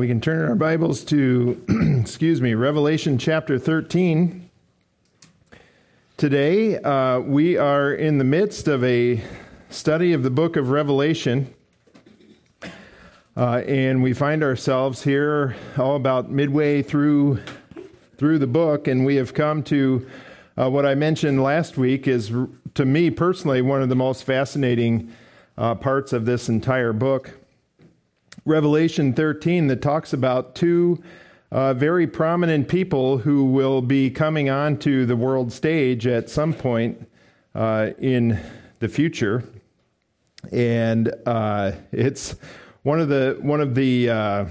[0.00, 1.62] We can turn our Bibles to,
[2.00, 4.48] excuse me, Revelation chapter 13.
[6.16, 9.22] Today, uh, we are in the midst of a
[9.68, 11.52] study of the book of Revelation.
[13.36, 17.38] Uh, and we find ourselves here all about midway through
[18.16, 20.08] through the book, and we have come to
[20.56, 22.32] uh, what I mentioned last week is,
[22.72, 25.12] to me personally, one of the most fascinating
[25.58, 27.39] uh, parts of this entire book.
[28.44, 31.02] Revelation 13 that talks about two
[31.52, 37.08] uh, very prominent people who will be coming onto the world stage at some point
[37.54, 38.38] uh, in
[38.78, 39.44] the future,
[40.52, 42.36] and uh, it's
[42.82, 44.44] one of the one of the uh,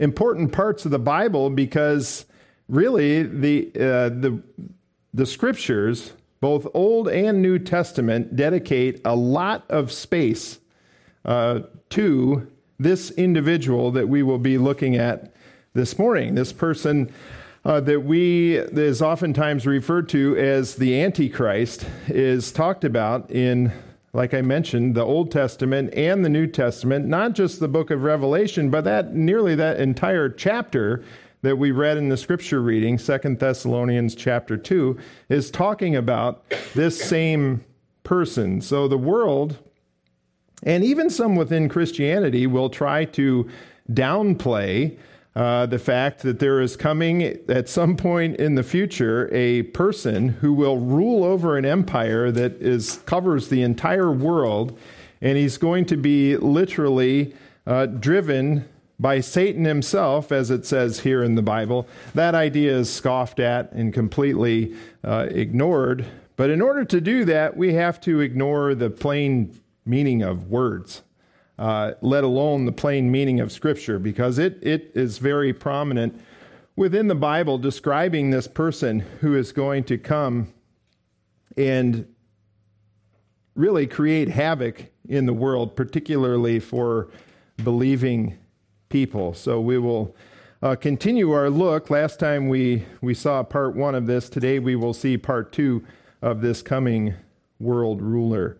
[0.00, 2.26] important parts of the Bible because
[2.68, 4.42] really the uh, the
[5.14, 10.58] the scriptures, both Old and New Testament, dedicate a lot of space
[11.24, 11.60] uh,
[11.90, 15.32] to this individual that we will be looking at
[15.74, 16.34] this morning.
[16.34, 17.12] This person
[17.64, 23.72] uh, that we that is oftentimes referred to as the Antichrist is talked about in,
[24.12, 28.02] like I mentioned, the Old Testament and the New Testament, not just the book of
[28.02, 31.02] Revelation, but that nearly that entire chapter
[31.40, 34.98] that we read in the scripture reading, Second Thessalonians chapter 2,
[35.28, 36.42] is talking about
[36.74, 37.62] this same
[38.02, 38.60] person.
[38.60, 39.58] So the world
[40.64, 43.48] and even some within Christianity will try to
[43.90, 44.96] downplay
[45.36, 50.28] uh, the fact that there is coming at some point in the future a person
[50.28, 54.78] who will rule over an empire that is covers the entire world,
[55.20, 57.34] and he's going to be literally
[57.66, 58.64] uh, driven
[59.00, 61.88] by Satan himself, as it says here in the Bible.
[62.14, 66.06] That idea is scoffed at and completely uh, ignored.
[66.36, 71.02] But in order to do that, we have to ignore the plain meaning of words,
[71.58, 76.20] uh, let alone the plain meaning of Scripture, because it, it is very prominent
[76.76, 80.52] within the Bible describing this person who is going to come
[81.56, 82.06] and
[83.54, 87.08] really create havoc in the world, particularly for
[87.62, 88.36] believing
[88.88, 89.34] people.
[89.34, 90.16] So we will
[90.62, 91.90] uh, continue our look.
[91.90, 94.28] Last time we, we saw part one of this.
[94.28, 95.84] Today we will see part two
[96.22, 97.14] of this coming
[97.60, 98.58] world ruler.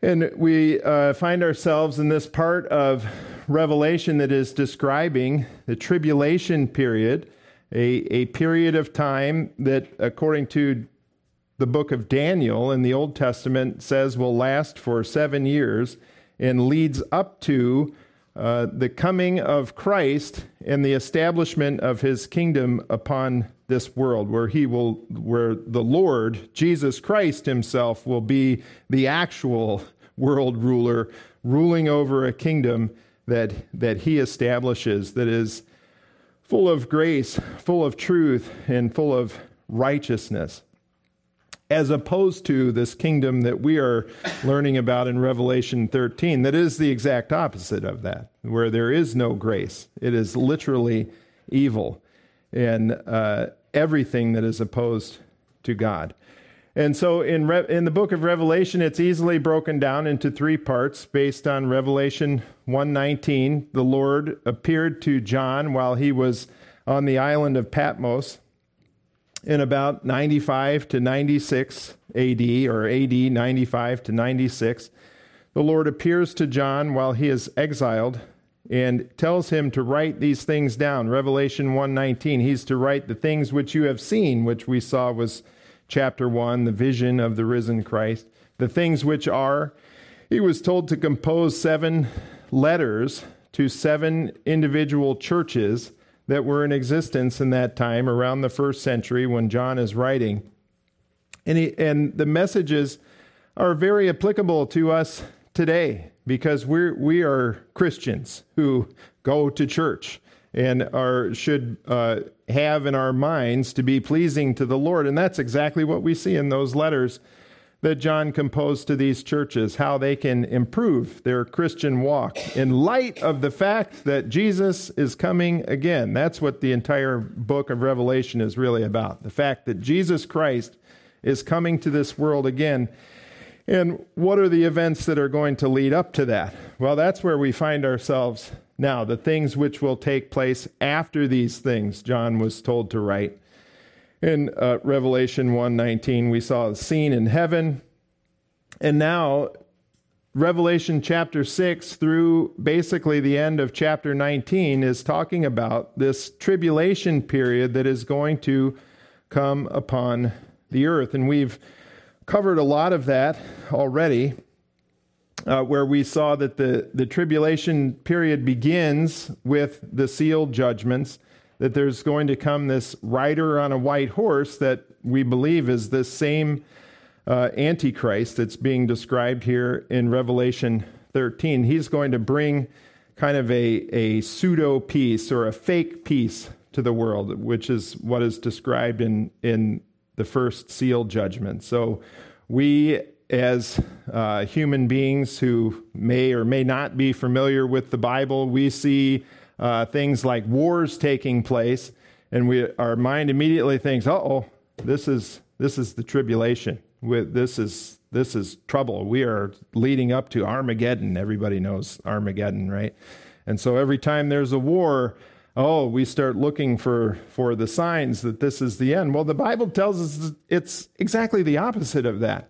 [0.00, 3.04] And we uh, find ourselves in this part of
[3.48, 7.30] Revelation that is describing the tribulation period,
[7.72, 10.86] a, a period of time that, according to
[11.58, 15.96] the book of Daniel in the Old Testament, says will last for seven years
[16.38, 17.92] and leads up to
[18.36, 24.48] uh, the coming of Christ and the establishment of his kingdom upon this world, where
[24.48, 29.84] he will, where the Lord, Jesus Christ himself, will be the actual
[30.16, 31.10] world ruler,
[31.44, 32.90] ruling over a kingdom
[33.26, 35.62] that, that he establishes that is
[36.42, 40.62] full of grace, full of truth, and full of righteousness.
[41.70, 44.08] As opposed to this kingdom that we are
[44.42, 49.14] learning about in Revelation 13, that is the exact opposite of that, where there is
[49.14, 49.88] no grace.
[50.00, 51.10] It is literally
[51.50, 52.02] evil
[52.52, 55.18] and uh, everything that is opposed
[55.62, 56.14] to God.
[56.76, 60.56] And so in, Re- in the book of Revelation, it's easily broken down into three
[60.56, 63.68] parts based on Revelation 119.
[63.72, 66.46] The Lord appeared to John while he was
[66.86, 68.38] on the island of Patmos
[69.44, 74.90] in about 95 to 96 AD, or AD 95 to 96.
[75.54, 78.20] The Lord appears to John while he is exiled
[78.70, 81.08] and tells him to write these things down.
[81.08, 85.42] Revelation 119, he's to write the things which you have seen, which we saw was
[85.88, 88.26] chapter 1, the vision of the risen Christ.
[88.58, 89.72] The things which are,
[90.28, 92.08] he was told to compose seven
[92.50, 95.92] letters to seven individual churches
[96.26, 100.42] that were in existence in that time around the first century when John is writing.
[101.46, 102.98] And, he, and the messages
[103.56, 105.22] are very applicable to us
[105.58, 108.88] today because we're, we are Christians who
[109.24, 110.20] go to church
[110.54, 115.08] and are should uh, have in our minds to be pleasing to the Lord.
[115.08, 117.18] And that's exactly what we see in those letters
[117.80, 123.20] that John composed to these churches, how they can improve their Christian walk in light
[123.20, 126.12] of the fact that Jesus is coming again.
[126.12, 130.76] That's what the entire book of Revelation is really about the fact that Jesus Christ
[131.24, 132.88] is coming to this world again.
[133.68, 136.54] And what are the events that are going to lead up to that?
[136.78, 141.58] Well, that's where we find ourselves now, the things which will take place after these
[141.58, 143.36] things, John was told to write.
[144.22, 147.82] In uh, Revelation 1:19, we saw a scene in heaven,
[148.80, 149.50] and now
[150.32, 157.20] Revelation chapter 6 through basically the end of chapter 19 is talking about this tribulation
[157.20, 158.76] period that is going to
[159.28, 160.32] come upon
[160.70, 161.14] the earth.
[161.14, 161.58] And we've
[162.28, 163.38] covered a lot of that
[163.72, 164.34] already,
[165.46, 171.18] uh, where we saw that the, the tribulation period begins with the sealed judgments,
[171.58, 175.88] that there's going to come this rider on a white horse that we believe is
[175.88, 176.62] this same
[177.26, 180.84] uh, Antichrist that's being described here in Revelation
[181.14, 181.64] 13.
[181.64, 182.68] He's going to bring
[183.16, 187.96] kind of a, a pseudo peace or a fake peace to the world, which is
[187.96, 189.80] what is described in, in
[190.18, 191.62] the first seal judgment.
[191.62, 192.02] So
[192.48, 193.00] we,
[193.30, 193.80] as
[194.12, 199.24] uh, human beings who may or may not be familiar with the Bible, we see
[199.58, 201.92] uh, things like wars taking place,
[202.30, 204.44] and we, our mind immediately thinks, uh oh,
[204.76, 209.04] this is, this is the tribulation with this is this is trouble.
[209.04, 211.16] We are leading up to Armageddon.
[211.16, 212.94] Everybody knows Armageddon, right?
[213.46, 215.16] And so every time there's a war,
[215.58, 219.12] oh, we start looking for for the signs that this is the end.
[219.12, 222.48] Well, the Bible tells us it's exactly the opposite of that.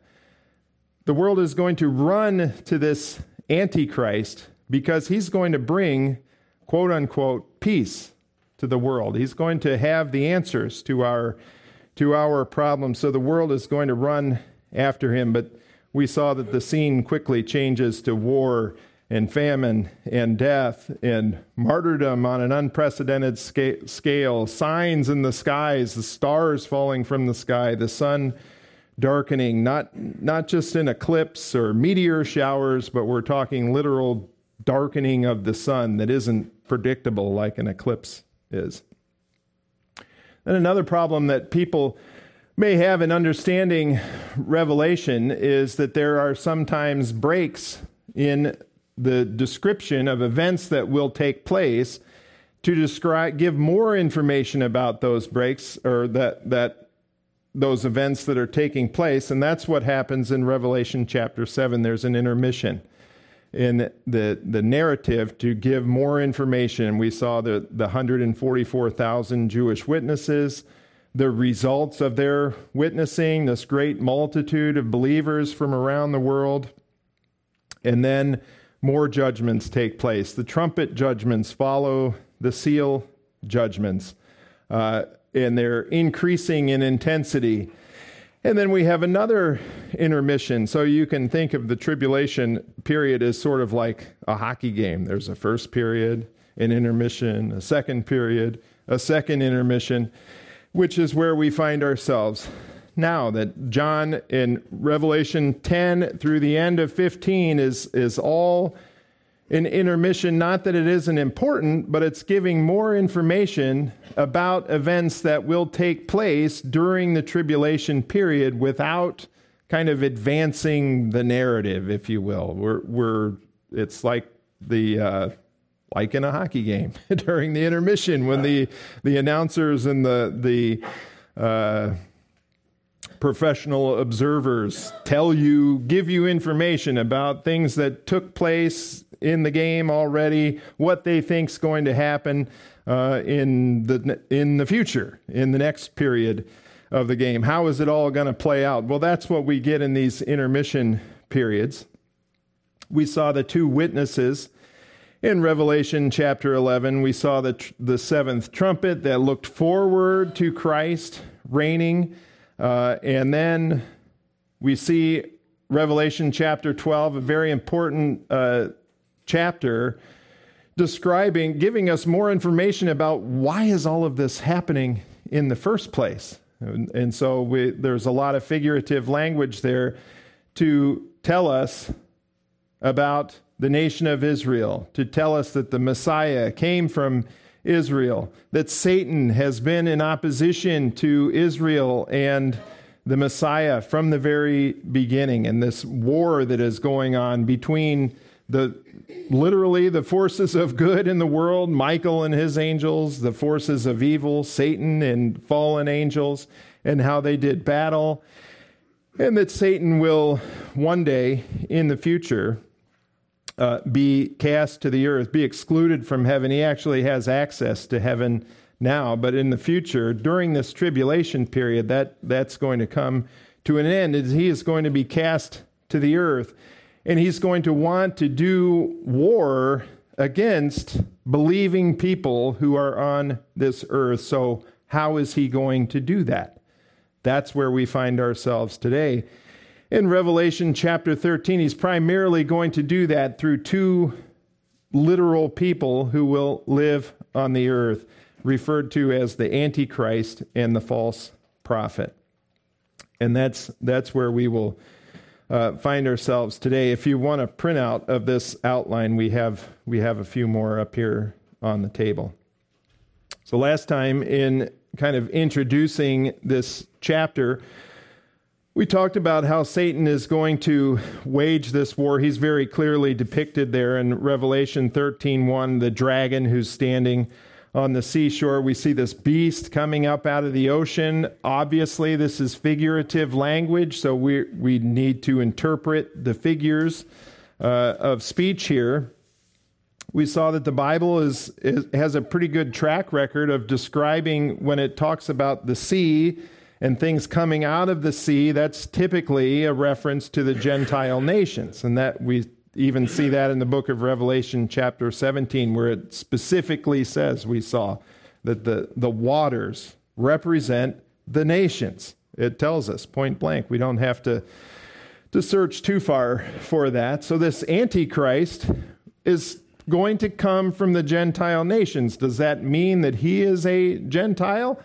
[1.06, 3.19] The world is going to run to this
[3.49, 6.19] antichrist because he's going to bring
[6.66, 8.12] quote unquote peace
[8.58, 9.16] to the world.
[9.16, 11.38] He's going to have the answers to our
[11.96, 12.99] to our problems.
[12.99, 14.38] So the world is going to run
[14.72, 15.32] after him.
[15.32, 15.50] But
[15.94, 18.76] we saw that the scene quickly changes to war
[19.10, 26.02] and famine and death and martyrdom on an unprecedented scale, signs in the skies, the
[26.02, 28.34] stars falling from the sky, the sun
[28.99, 34.28] darkening, not, not just in eclipse or meteor showers, but we're talking literal
[34.64, 38.82] darkening of the sun that isn't predictable like an eclipse is.
[40.44, 41.96] And another problem that people
[42.56, 44.00] may have in understanding
[44.37, 47.81] Revelation is that there are sometimes breaks
[48.14, 48.56] in
[49.00, 52.00] the description of events that will take place
[52.62, 56.89] to describe give more information about those breaks or that that
[57.55, 62.05] those events that are taking place and that's what happens in Revelation chapter 7 there's
[62.05, 62.83] an intermission
[63.53, 66.99] in the, the narrative to give more information.
[66.99, 70.65] We saw the, the 144,000 Jewish witnesses,
[71.15, 76.69] the results of their witnessing, this great multitude of believers from around the world.
[77.85, 78.43] And then
[78.82, 80.32] more judgments take place.
[80.32, 83.04] The trumpet judgments follow the seal
[83.46, 84.14] judgments,
[84.70, 85.04] uh,
[85.34, 87.70] and they're increasing in intensity.
[88.44, 89.60] And then we have another
[89.98, 90.66] intermission.
[90.66, 95.04] So you can think of the tribulation period as sort of like a hockey game.
[95.04, 100.12] There's a first period, an intermission, a second period, a second intermission,
[100.72, 102.48] which is where we find ourselves
[102.99, 108.77] now that John in Revelation 10 through the end of 15 is, is all
[109.50, 115.45] an intermission, not that it isn't important, but it's giving more information about events that
[115.45, 119.27] will take place during the tribulation period without
[119.69, 122.55] kind of advancing the narrative, if you will.
[122.55, 123.33] We're, we're
[123.73, 124.27] it's like
[124.61, 125.31] the uh,
[125.95, 128.69] like in a hockey game during the intermission when the
[129.03, 130.83] the announcers and the the
[131.41, 131.95] uh,
[133.20, 139.91] professional observers tell you, give you information about things that took place in the game
[139.91, 142.49] already, what they think's going to happen
[142.87, 146.49] uh, in the in the future, in the next period
[146.90, 147.42] of the game.
[147.42, 148.85] How is it all going to play out?
[148.85, 151.87] Well, that's what we get in these intermission periods.
[152.90, 154.49] We saw the two witnesses
[155.21, 157.02] in Revelation chapter 11.
[157.02, 162.14] We saw the the seventh trumpet that looked forward to Christ reigning,
[162.59, 163.83] uh, and then
[164.61, 165.25] we see
[165.69, 168.69] Revelation chapter 12, a very important uh,
[169.27, 170.00] chapter
[170.77, 175.93] describing, giving us more information about why is all of this happening in the first
[175.93, 176.38] place.
[176.61, 179.97] And, and so we, there's a lot of figurative language there
[180.55, 181.93] to tell us
[182.81, 187.25] about the nation of Israel, to tell us that the Messiah came from
[187.68, 192.58] Israel, that Satan has been in opposition to Israel and
[193.04, 198.16] the Messiah from the very beginning, and this war that is going on between
[198.48, 198.75] the
[199.30, 204.02] literally the forces of good in the world, Michael and his angels, the forces of
[204.02, 206.46] evil, Satan and fallen angels,
[206.84, 208.22] and how they did battle.
[209.18, 210.37] And that Satan will
[210.75, 212.60] one day in the future
[213.59, 216.50] uh, be cast to the earth, be excluded from heaven.
[216.50, 218.47] He actually has access to heaven
[218.81, 223.27] now, but in the future, during this tribulation period, that, that's going to come
[223.65, 224.15] to an end.
[224.15, 226.55] He is going to be cast to the earth.
[227.05, 229.85] And he's going to want to do war
[230.19, 231.00] against
[231.31, 234.21] believing people who are on this earth.
[234.21, 236.61] So, how is he going to do that?
[237.23, 239.25] That's where we find ourselves today.
[239.90, 244.12] In Revelation chapter 13, he's primarily going to do that through two
[244.92, 248.04] literal people who will live on the earth,
[248.45, 251.33] referred to as the Antichrist and the false
[251.64, 252.14] prophet.
[253.18, 254.78] And that's, that's where we will
[255.49, 256.92] uh, find ourselves today.
[256.92, 260.78] If you want a printout of this outline, we have, we have a few more
[260.78, 262.35] up here on the table.
[263.45, 267.62] So, last time, in kind of introducing this chapter,
[268.78, 272.20] we talked about how Satan is going to wage this war.
[272.20, 277.26] He's very clearly depicted there in Revelation 13:1, the dragon who's standing
[277.75, 278.62] on the seashore.
[278.62, 281.26] We see this beast coming up out of the ocean.
[281.42, 287.04] Obviously, this is figurative language, so we, we need to interpret the figures
[287.61, 289.12] uh, of speech here.
[290.12, 294.62] We saw that the Bible is, is, has a pretty good track record of describing
[294.62, 296.38] when it talks about the sea
[296.80, 301.85] and things coming out of the sea, that's typically a reference to the Gentile nations.
[301.85, 306.14] And that we even see that in the book of Revelation, chapter 17, where it
[306.14, 307.99] specifically says, we saw
[308.44, 312.14] that the, the waters represent the nations.
[312.37, 313.66] It tells us point blank.
[313.68, 314.44] We don't have to,
[315.32, 317.25] to search too far for that.
[317.25, 318.70] So, this Antichrist
[319.25, 322.16] is going to come from the Gentile nations.
[322.16, 324.80] Does that mean that he is a Gentile?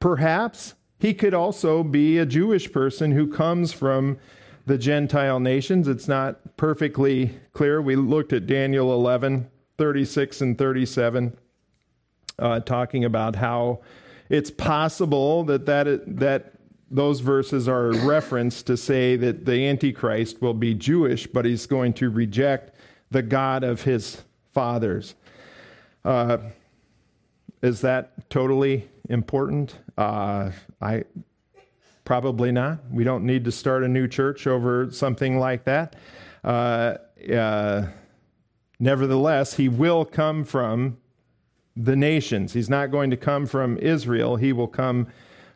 [0.00, 0.74] Perhaps.
[1.02, 4.18] He could also be a Jewish person who comes from
[4.66, 5.88] the Gentile nations.
[5.88, 7.82] It's not perfectly clear.
[7.82, 11.36] We looked at Daniel 11, 36 and 37,
[12.38, 13.80] uh, talking about how
[14.28, 16.52] it's possible that, that, that
[16.88, 21.66] those verses are a reference to say that the Antichrist will be Jewish, but he's
[21.66, 22.76] going to reject
[23.10, 25.16] the God of his fathers.
[26.04, 26.38] Uh,
[27.60, 29.74] is that totally important?
[29.96, 31.04] Uh, I
[32.04, 32.78] Probably not.
[32.90, 35.94] We don't need to start a new church over something like that.
[36.42, 36.96] Uh,
[37.32, 37.86] uh,
[38.80, 40.98] nevertheless, he will come from
[41.76, 42.52] the nations.
[42.52, 44.34] He's not going to come from Israel.
[44.34, 45.06] He will come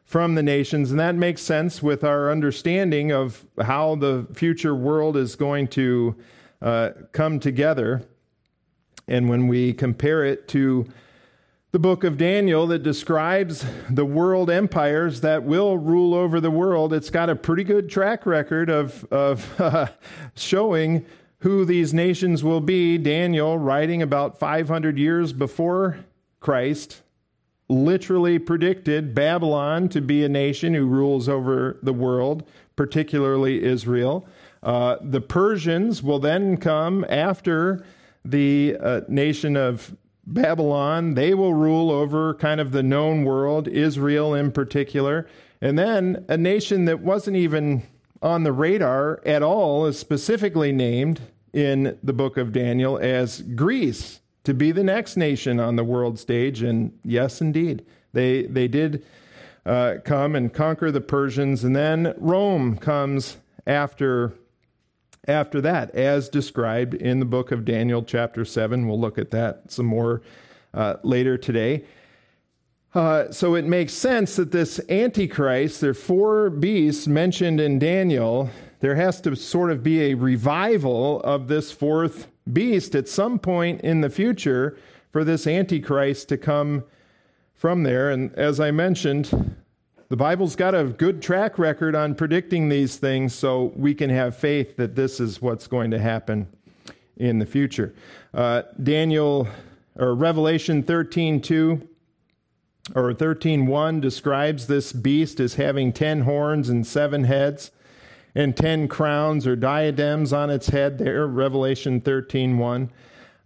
[0.05, 0.93] from the nations.
[0.93, 6.15] And that makes sense with our understanding of how the future world is going to
[6.63, 8.07] uh, come together.
[9.09, 10.87] And when we compare it to
[11.77, 16.91] the book of Daniel that describes the world empires that will rule over the world.
[16.95, 19.89] It's got a pretty good track record of, of uh,
[20.35, 21.05] showing
[21.41, 22.97] who these nations will be.
[22.97, 25.99] Daniel, writing about 500 years before
[26.41, 27.03] Christ,
[27.69, 34.27] literally predicted Babylon to be a nation who rules over the world, particularly Israel.
[34.63, 37.85] Uh, the Persians will then come after
[38.25, 39.95] the uh, nation of
[40.27, 45.29] Babylon, they will rule over kind of the known world, Israel in particular.
[45.61, 47.85] And then a nation that wasn't even
[48.21, 51.21] on the radar at all is specifically named
[51.53, 56.19] in the book of Daniel as Greece to be the next nation on the world
[56.19, 56.63] stage.
[56.63, 59.05] And yes, indeed, they, they did
[59.65, 61.65] uh, come and conquer the Persians.
[61.65, 64.35] And then Rome comes after
[65.29, 68.87] after that, as described in the book of Daniel, chapter 7.
[68.87, 70.23] We'll look at that some more
[70.75, 71.85] uh, later today.
[72.95, 78.49] Uh, so it makes sense that this Antichrist, there are four beasts mentioned in Daniel,
[78.81, 83.81] there has to sort of be a revival of this fourth beast at some point
[83.83, 84.79] in the future
[85.11, 86.85] for this Antichrist to come
[87.55, 88.11] from there.
[88.11, 89.57] And as I mentioned,
[90.09, 94.37] the Bible's got a good track record on predicting these things, so we can have
[94.37, 96.47] faith that this is what's going to happen
[97.17, 97.95] in the future.
[98.33, 99.49] Uh, Daniel
[99.99, 101.89] or Revelation 13 2
[102.95, 107.71] or 13 1 describes this beast as having 10 horns and seven heads
[108.35, 112.91] and 10 crowns or diadems on its head there revelation 13 1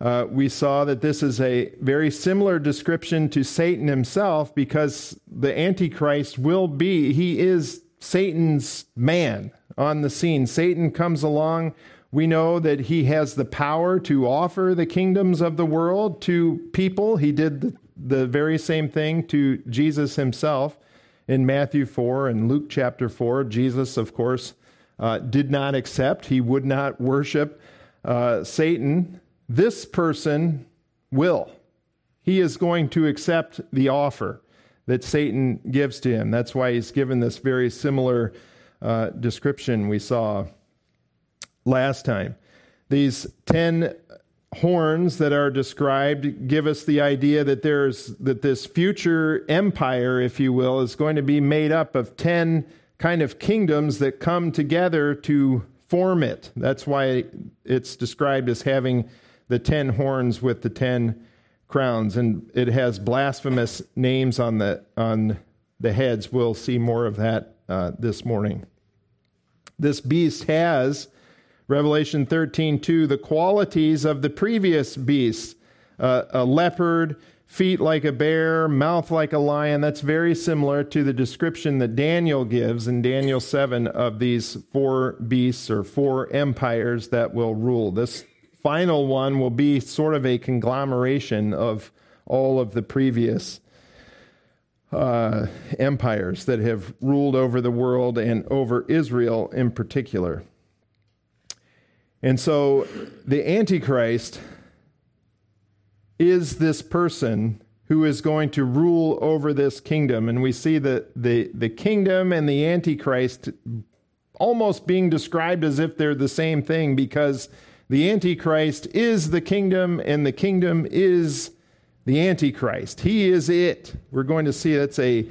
[0.00, 5.56] uh, we saw that this is a very similar description to Satan himself because the
[5.56, 10.46] Antichrist will be, he is Satan's man on the scene.
[10.46, 11.74] Satan comes along.
[12.12, 16.70] We know that he has the power to offer the kingdoms of the world to
[16.72, 17.18] people.
[17.18, 20.78] He did the, the very same thing to Jesus himself
[21.28, 23.44] in Matthew 4 and Luke chapter 4.
[23.44, 24.54] Jesus, of course,
[24.98, 27.60] uh, did not accept, he would not worship
[28.04, 30.64] uh, Satan this person
[31.10, 31.50] will.
[32.22, 34.42] He is going to accept the offer
[34.86, 36.30] that Satan gives to him.
[36.30, 38.32] That's why he's given this very similar
[38.80, 40.46] uh, description we saw
[41.64, 42.36] last time.
[42.90, 43.92] These 10
[44.54, 50.40] horns that are described give us the idea that there's that this future empire if
[50.40, 52.66] you will is going to be made up of 10
[52.98, 57.24] kind of kingdoms that come together to form it that's why
[57.64, 59.08] it's described as having
[59.50, 61.26] the 10 horns with the 10
[61.68, 65.38] crowns and it has blasphemous names on the on
[65.78, 68.66] the heads we'll see more of that uh, this morning
[69.78, 71.08] this beast has
[71.70, 75.54] Revelation 13, 2, the qualities of the previous beasts
[76.00, 77.14] uh, a leopard,
[77.46, 79.80] feet like a bear, mouth like a lion.
[79.80, 85.12] That's very similar to the description that Daniel gives in Daniel 7 of these four
[85.12, 87.92] beasts or four empires that will rule.
[87.92, 88.24] This
[88.62, 91.90] final one will be sort of a conglomeration of
[92.26, 93.60] all of the previous
[94.92, 95.46] uh,
[95.78, 100.42] empires that have ruled over the world and over Israel in particular.
[102.22, 102.86] And so
[103.26, 104.40] the Antichrist
[106.18, 110.28] is this person who is going to rule over this kingdom.
[110.28, 113.48] And we see the, the, the kingdom and the Antichrist
[114.38, 117.48] almost being described as if they're the same thing because
[117.90, 121.50] the Antichrist is the kingdom and the kingdom is
[122.04, 123.00] the Antichrist.
[123.00, 123.94] He is it.
[124.12, 125.26] We're going to see it's a,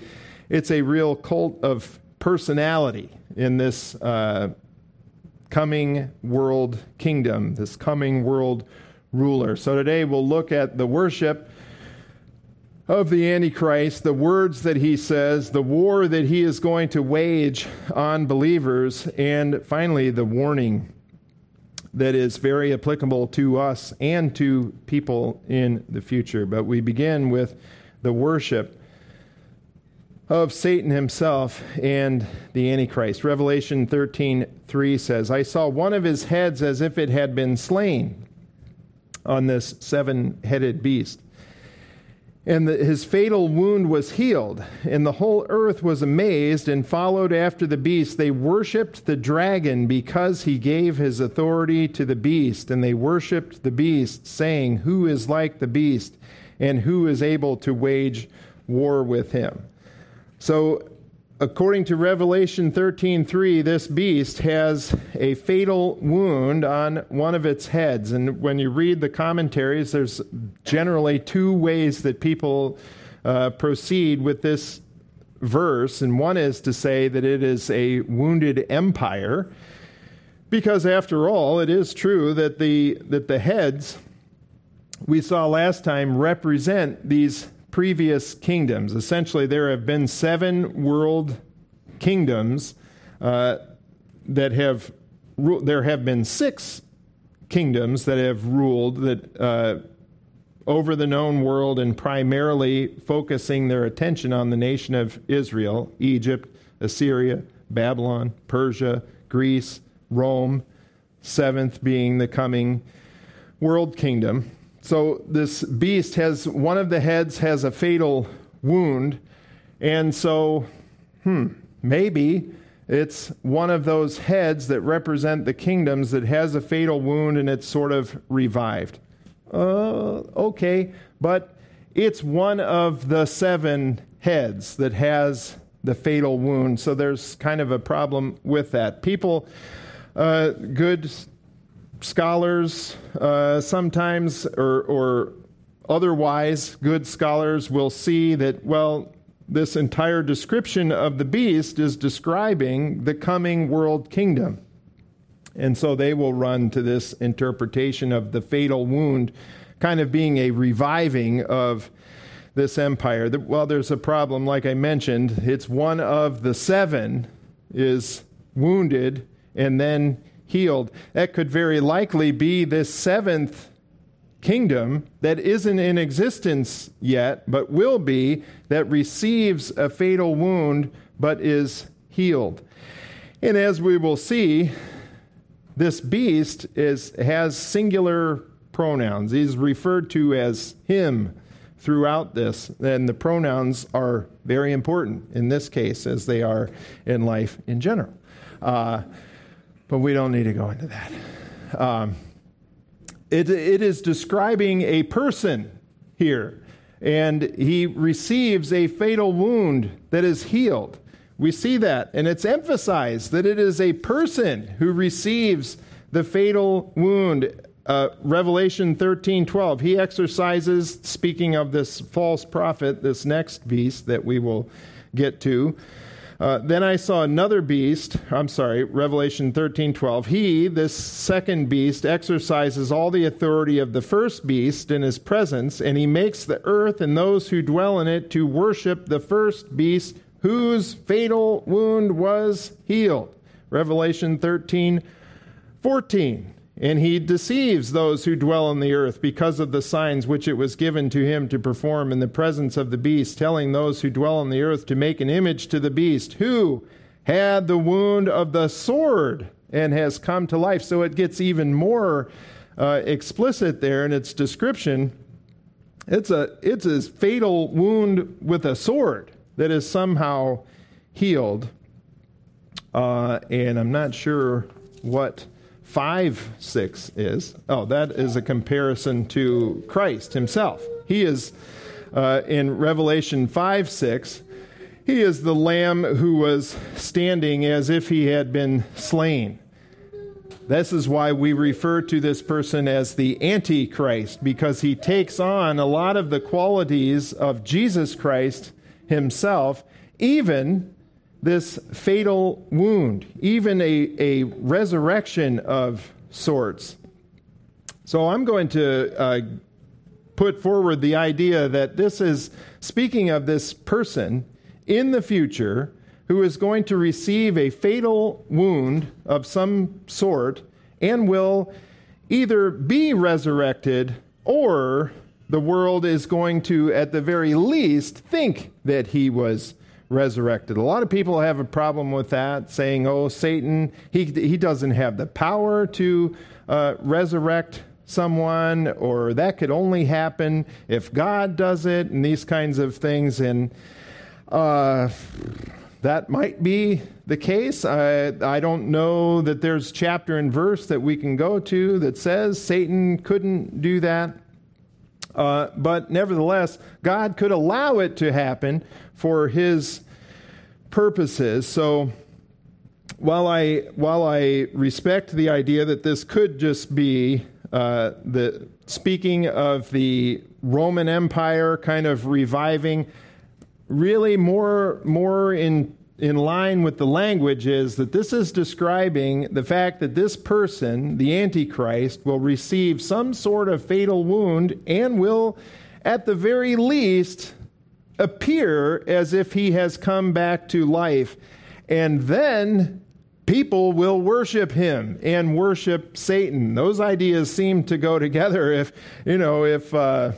[0.50, 4.50] it's a real cult of personality in this uh,
[5.50, 8.66] coming world kingdom, this coming world
[9.14, 9.56] ruler.
[9.56, 11.50] So today we'll look at the worship
[12.90, 17.02] of the Antichrist, the words that he says, the war that he is going to
[17.02, 20.92] wage on believers, and finally the warning
[22.00, 26.46] that is very applicable to us and to people in the future.
[26.46, 27.56] But we begin with
[28.02, 28.82] the worship
[30.30, 33.24] of Satan himself and the Antichrist.
[33.24, 37.58] Revelation 13 3 says, I saw one of his heads as if it had been
[37.58, 38.28] slain
[39.26, 41.20] on this seven headed beast.
[42.50, 47.32] And the, his fatal wound was healed, and the whole earth was amazed and followed
[47.32, 48.18] after the beast.
[48.18, 53.62] They worshiped the dragon because he gave his authority to the beast, and they worshiped
[53.62, 56.18] the beast, saying, Who is like the beast,
[56.60, 58.28] and who is able to wage
[58.66, 59.68] war with him?
[60.40, 60.90] So,
[61.40, 68.12] according to Revelation 13:3, this beast has a fatal wound on one of its heads.
[68.12, 70.22] And when you read the commentaries, there's
[70.66, 72.78] generally two ways that people
[73.24, 74.82] uh, proceed with this
[75.42, 76.02] verse.
[76.02, 79.50] And one is to say that it is a wounded empire,
[80.50, 83.98] because after all, it is true that the that the heads
[85.06, 88.94] we saw last time represent these previous kingdoms.
[88.94, 91.38] Essentially, there have been seven world
[92.00, 92.76] kingdoms
[93.22, 93.58] uh,
[94.26, 94.92] that have
[95.38, 96.82] ru- there have been six
[97.50, 99.80] kingdoms that have ruled that uh,
[100.68, 106.48] over the known world and primarily focusing their attention on the nation of Israel, Egypt,
[106.80, 110.64] Assyria, Babylon, Persia, Greece, Rome,
[111.22, 112.84] seventh being the coming
[113.60, 114.50] world kingdom.
[114.82, 118.28] So this beast has one of the heads has a fatal
[118.62, 119.20] wound,
[119.82, 120.66] and so,
[121.24, 121.48] hmm,
[121.82, 122.52] maybe
[122.90, 127.48] it's one of those heads that represent the kingdoms that has a fatal wound and
[127.48, 128.98] it's sort of revived.
[129.54, 131.56] Uh, okay, but
[131.94, 136.80] it's one of the seven heads that has the fatal wound.
[136.80, 139.04] So there's kind of a problem with that.
[139.04, 139.48] People,
[140.16, 141.12] uh, good
[142.02, 145.34] scholars uh, sometimes, or, or
[145.88, 149.14] otherwise good scholars, will see that, well,
[149.48, 154.62] this entire description of the beast is describing the coming world kingdom.
[155.56, 159.32] And so they will run to this interpretation of the fatal wound
[159.80, 161.90] kind of being a reviving of
[162.54, 163.30] this empire.
[163.30, 165.42] Well, there's a problem, like I mentioned.
[165.44, 167.28] It's one of the seven
[167.74, 168.24] is
[168.56, 170.90] wounded and then healed.
[171.14, 173.70] That could very likely be this seventh
[174.42, 181.40] kingdom that isn't in existence yet, but will be, that receives a fatal wound but
[181.40, 182.64] is healed.
[183.44, 184.72] And as we will see,
[185.78, 189.32] this beast is, has singular pronouns.
[189.32, 191.40] He's referred to as him
[191.78, 196.72] throughout this, and the pronouns are very important in this case as they are
[197.06, 198.14] in life in general.
[198.62, 199.04] Uh,
[199.90, 201.12] but we don't need to go into that.
[201.78, 202.16] Um,
[203.30, 205.78] it, it is describing a person
[206.16, 206.64] here,
[207.02, 211.00] and he receives a fatal wound that is healed.
[211.38, 215.78] We see that, and it's emphasized that it is a person who receives
[216.12, 217.62] the fatal wound.
[217.86, 219.82] Uh, Revelation 13 12.
[219.82, 224.70] He exercises, speaking of this false prophet, this next beast that we will
[225.16, 225.76] get to.
[226.40, 228.16] Uh, then I saw another beast.
[228.32, 230.28] I'm sorry, Revelation 13 12.
[230.28, 235.82] He, this second beast, exercises all the authority of the first beast in his presence,
[235.82, 239.76] and he makes the earth and those who dwell in it to worship the first
[239.76, 243.36] beast whose fatal wound was healed.
[243.70, 245.04] Revelation 13
[245.82, 246.54] 14.
[246.82, 250.54] And he deceives those who dwell on the earth because of the signs which it
[250.54, 254.10] was given to him to perform in the presence of the beast, telling those who
[254.10, 256.88] dwell on the earth to make an image to the beast, who
[257.24, 260.82] had the wound of the sword and has come to life.
[260.82, 262.32] So it gets even more
[262.78, 265.12] uh, explicit there in its description.
[266.08, 270.64] It's a, it's a fatal wound with a sword that is somehow
[271.12, 271.68] healed.
[272.94, 274.66] Uh, and I'm not sure
[275.02, 275.46] what
[275.90, 277.56] 5 6 is.
[277.68, 280.86] Oh, that is a comparison to Christ himself.
[281.08, 281.52] He is,
[282.14, 284.44] uh, in Revelation 5 6,
[285.08, 289.58] he is the lamb who was standing as if he had been slain.
[290.68, 295.80] This is why we refer to this person as the Antichrist, because he takes on
[295.80, 298.74] a lot of the qualities of Jesus Christ
[299.08, 299.84] himself,
[300.20, 300.94] even
[301.42, 306.98] this fatal wound, even a, a resurrection of sorts.
[308.06, 309.42] So I'm going to uh,
[310.36, 312.50] put forward the idea that this is
[312.80, 314.46] speaking of this person
[314.88, 315.94] in the future
[316.28, 320.62] who is going to receive a fatal wound of some sort
[321.02, 321.74] and will
[322.30, 325.12] either be resurrected or
[325.50, 329.74] the world is going to, at the very least, think that he was
[330.10, 330.76] resurrected.
[330.78, 334.92] A lot of people have a problem with that, saying, oh, Satan, he, he doesn't
[334.92, 336.36] have the power to
[336.68, 342.80] uh, resurrect someone, or that could only happen if God does it, and these kinds
[342.80, 343.40] of things.
[343.40, 343.72] And
[344.52, 345.10] uh,
[346.02, 347.86] that might be the case.
[347.86, 352.18] I, I don't know that there's chapter and verse that we can go to that
[352.18, 354.32] says Satan couldn't do that.
[355.40, 360.02] Uh, but nevertheless, God could allow it to happen for his
[360.92, 361.66] purposes.
[361.66, 362.12] So
[363.20, 369.48] while I, while I respect the idea that this could just be uh, the speaking
[369.48, 373.08] of the Roman Empire kind of reviving,
[373.88, 379.64] really more, more in in line with the language is that this is describing the
[379.64, 385.58] fact that this person, the Antichrist, will receive some sort of fatal wound and will,
[386.04, 387.54] at the very least,
[388.18, 391.38] appear as if he has come back to life.
[391.88, 393.02] And then
[393.46, 396.76] people will worship him and worship Satan.
[396.76, 398.72] Those ideas seem to go together.
[398.74, 398.92] If,
[399.26, 399.94] you know, if.
[399.94, 400.34] Uh,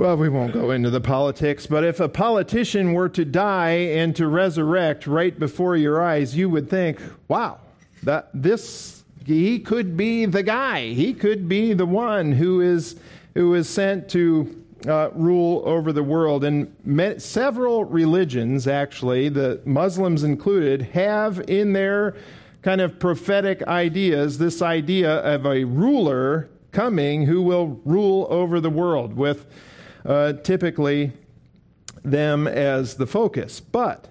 [0.00, 4.16] well, we won't go into the politics, but if a politician were to die and
[4.16, 7.60] to resurrect right before your eyes, you would think, wow,
[8.04, 10.86] that this he could be the guy.
[10.86, 12.96] He could be the one who is
[13.34, 16.44] who is sent to uh, rule over the world.
[16.44, 22.16] And me- several religions, actually, the Muslims included, have in their
[22.62, 28.70] kind of prophetic ideas this idea of a ruler coming who will rule over the
[28.70, 29.44] world with
[30.04, 31.12] uh, typically
[32.02, 33.60] them as the focus.
[33.60, 34.08] But,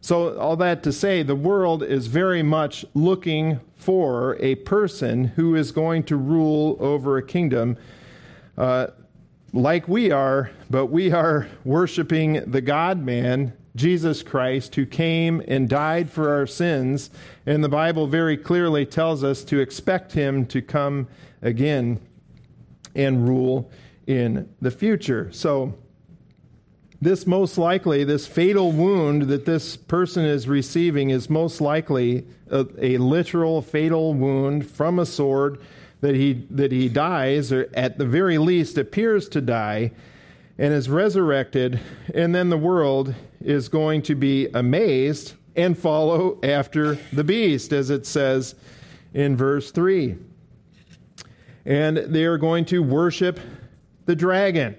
[0.00, 5.54] so all that to say, the world is very much looking for a person who
[5.54, 7.76] is going to rule over a kingdom
[8.56, 8.88] uh,
[9.52, 15.68] like we are, but we are worshiping the God man, Jesus Christ, who came and
[15.68, 17.10] died for our sins.
[17.46, 21.08] And the Bible very clearly tells us to expect him to come
[21.42, 22.00] again
[22.94, 23.70] and rule
[24.06, 25.30] in the future.
[25.32, 25.74] So,
[27.00, 32.66] this most likely, this fatal wound that this person is receiving is most likely a,
[32.80, 35.60] a, literal fatal wound from a sword
[36.00, 39.92] that he, that he dies, or at the very least appears to die,
[40.58, 41.80] and is resurrected,
[42.14, 47.90] and then the world is going to be amazed and follow after the beast, as
[47.90, 48.54] it says
[49.12, 50.16] in verse 3.
[51.64, 53.40] And they are going to worship
[54.06, 54.76] the dragon.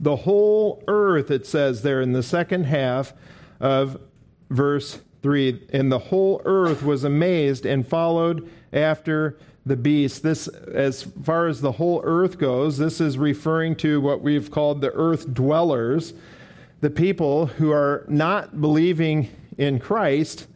[0.00, 3.12] The whole earth, it says there in the second half
[3.60, 4.00] of
[4.50, 10.22] verse 3, and the whole earth was amazed and followed after the beast.
[10.22, 14.80] This, as far as the whole earth goes, this is referring to what we've called
[14.80, 16.12] the earth dwellers,
[16.80, 20.46] the people who are not believing in Christ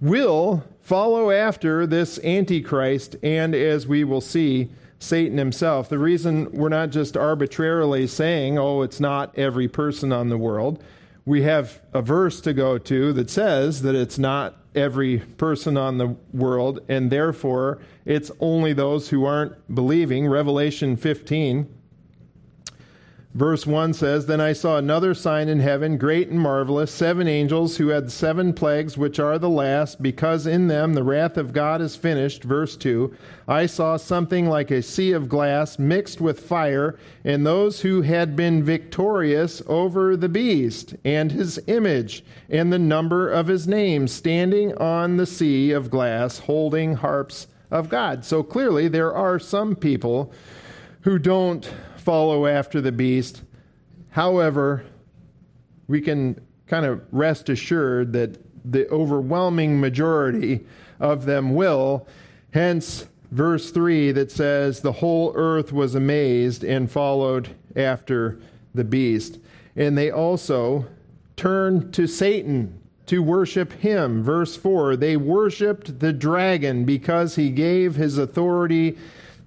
[0.00, 5.88] will follow after this Antichrist, and as we will see, Satan himself.
[5.88, 10.82] The reason we're not just arbitrarily saying, oh, it's not every person on the world,
[11.24, 15.98] we have a verse to go to that says that it's not every person on
[15.98, 20.26] the world, and therefore it's only those who aren't believing.
[20.26, 21.77] Revelation 15
[23.38, 27.76] Verse 1 says, Then I saw another sign in heaven, great and marvelous, seven angels
[27.76, 31.80] who had seven plagues, which are the last, because in them the wrath of God
[31.80, 32.42] is finished.
[32.42, 33.14] Verse 2
[33.46, 38.34] I saw something like a sea of glass mixed with fire, and those who had
[38.34, 44.76] been victorious over the beast and his image, and the number of his name, standing
[44.78, 48.24] on the sea of glass, holding harps of God.
[48.24, 50.32] So clearly, there are some people
[51.02, 51.70] who don't
[52.08, 53.42] follow after the beast.
[54.08, 54.82] However,
[55.88, 60.64] we can kind of rest assured that the overwhelming majority
[61.00, 62.08] of them will.
[62.54, 68.40] Hence, verse 3 that says, The whole earth was amazed and followed after
[68.74, 69.38] the beast.
[69.76, 70.86] And they also
[71.36, 74.22] turned to Satan to worship him.
[74.22, 78.96] Verse 4 They worshiped the dragon because he gave his authority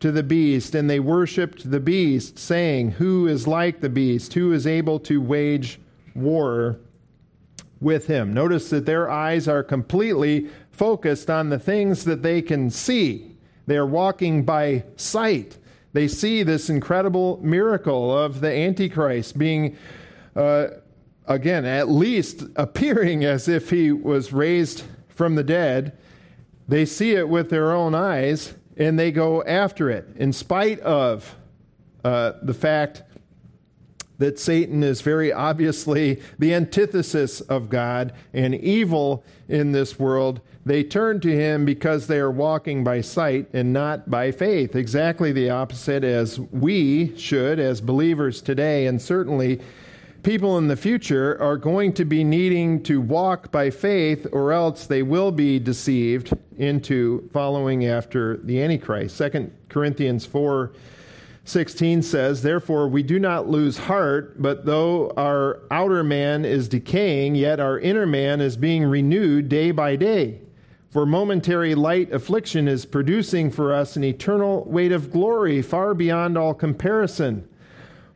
[0.02, 4.34] to the beast, and they worshipped the beast, saying, Who is like the beast?
[4.34, 5.80] Who is able to wage
[6.14, 6.80] war
[7.80, 8.34] with him?
[8.34, 13.36] Notice that their eyes are completely focused on the things that they can see.
[13.68, 15.58] They are walking by sight.
[15.94, 19.78] They see this incredible miracle of the Antichrist being,
[20.36, 20.68] uh,
[21.28, 25.96] again, at least appearing as if he was raised from the dead.
[26.68, 31.36] They see it with their own eyes, and they go after it in spite of
[32.04, 33.04] uh, the fact
[34.18, 40.42] that Satan is very obviously the antithesis of God and evil in this world.
[40.66, 44.76] They turn to him because they are walking by sight and not by faith.
[44.76, 49.62] Exactly the opposite as we should, as believers today, and certainly
[50.24, 54.86] people in the future are going to be needing to walk by faith, or else
[54.86, 59.18] they will be deceived into following after the Antichrist.
[59.18, 60.72] 2 Corinthians 4
[61.44, 67.34] 16 says, Therefore we do not lose heart, but though our outer man is decaying,
[67.34, 70.40] yet our inner man is being renewed day by day.
[70.92, 76.38] For momentary light affliction is producing for us an eternal weight of glory far beyond
[76.38, 77.48] all comparison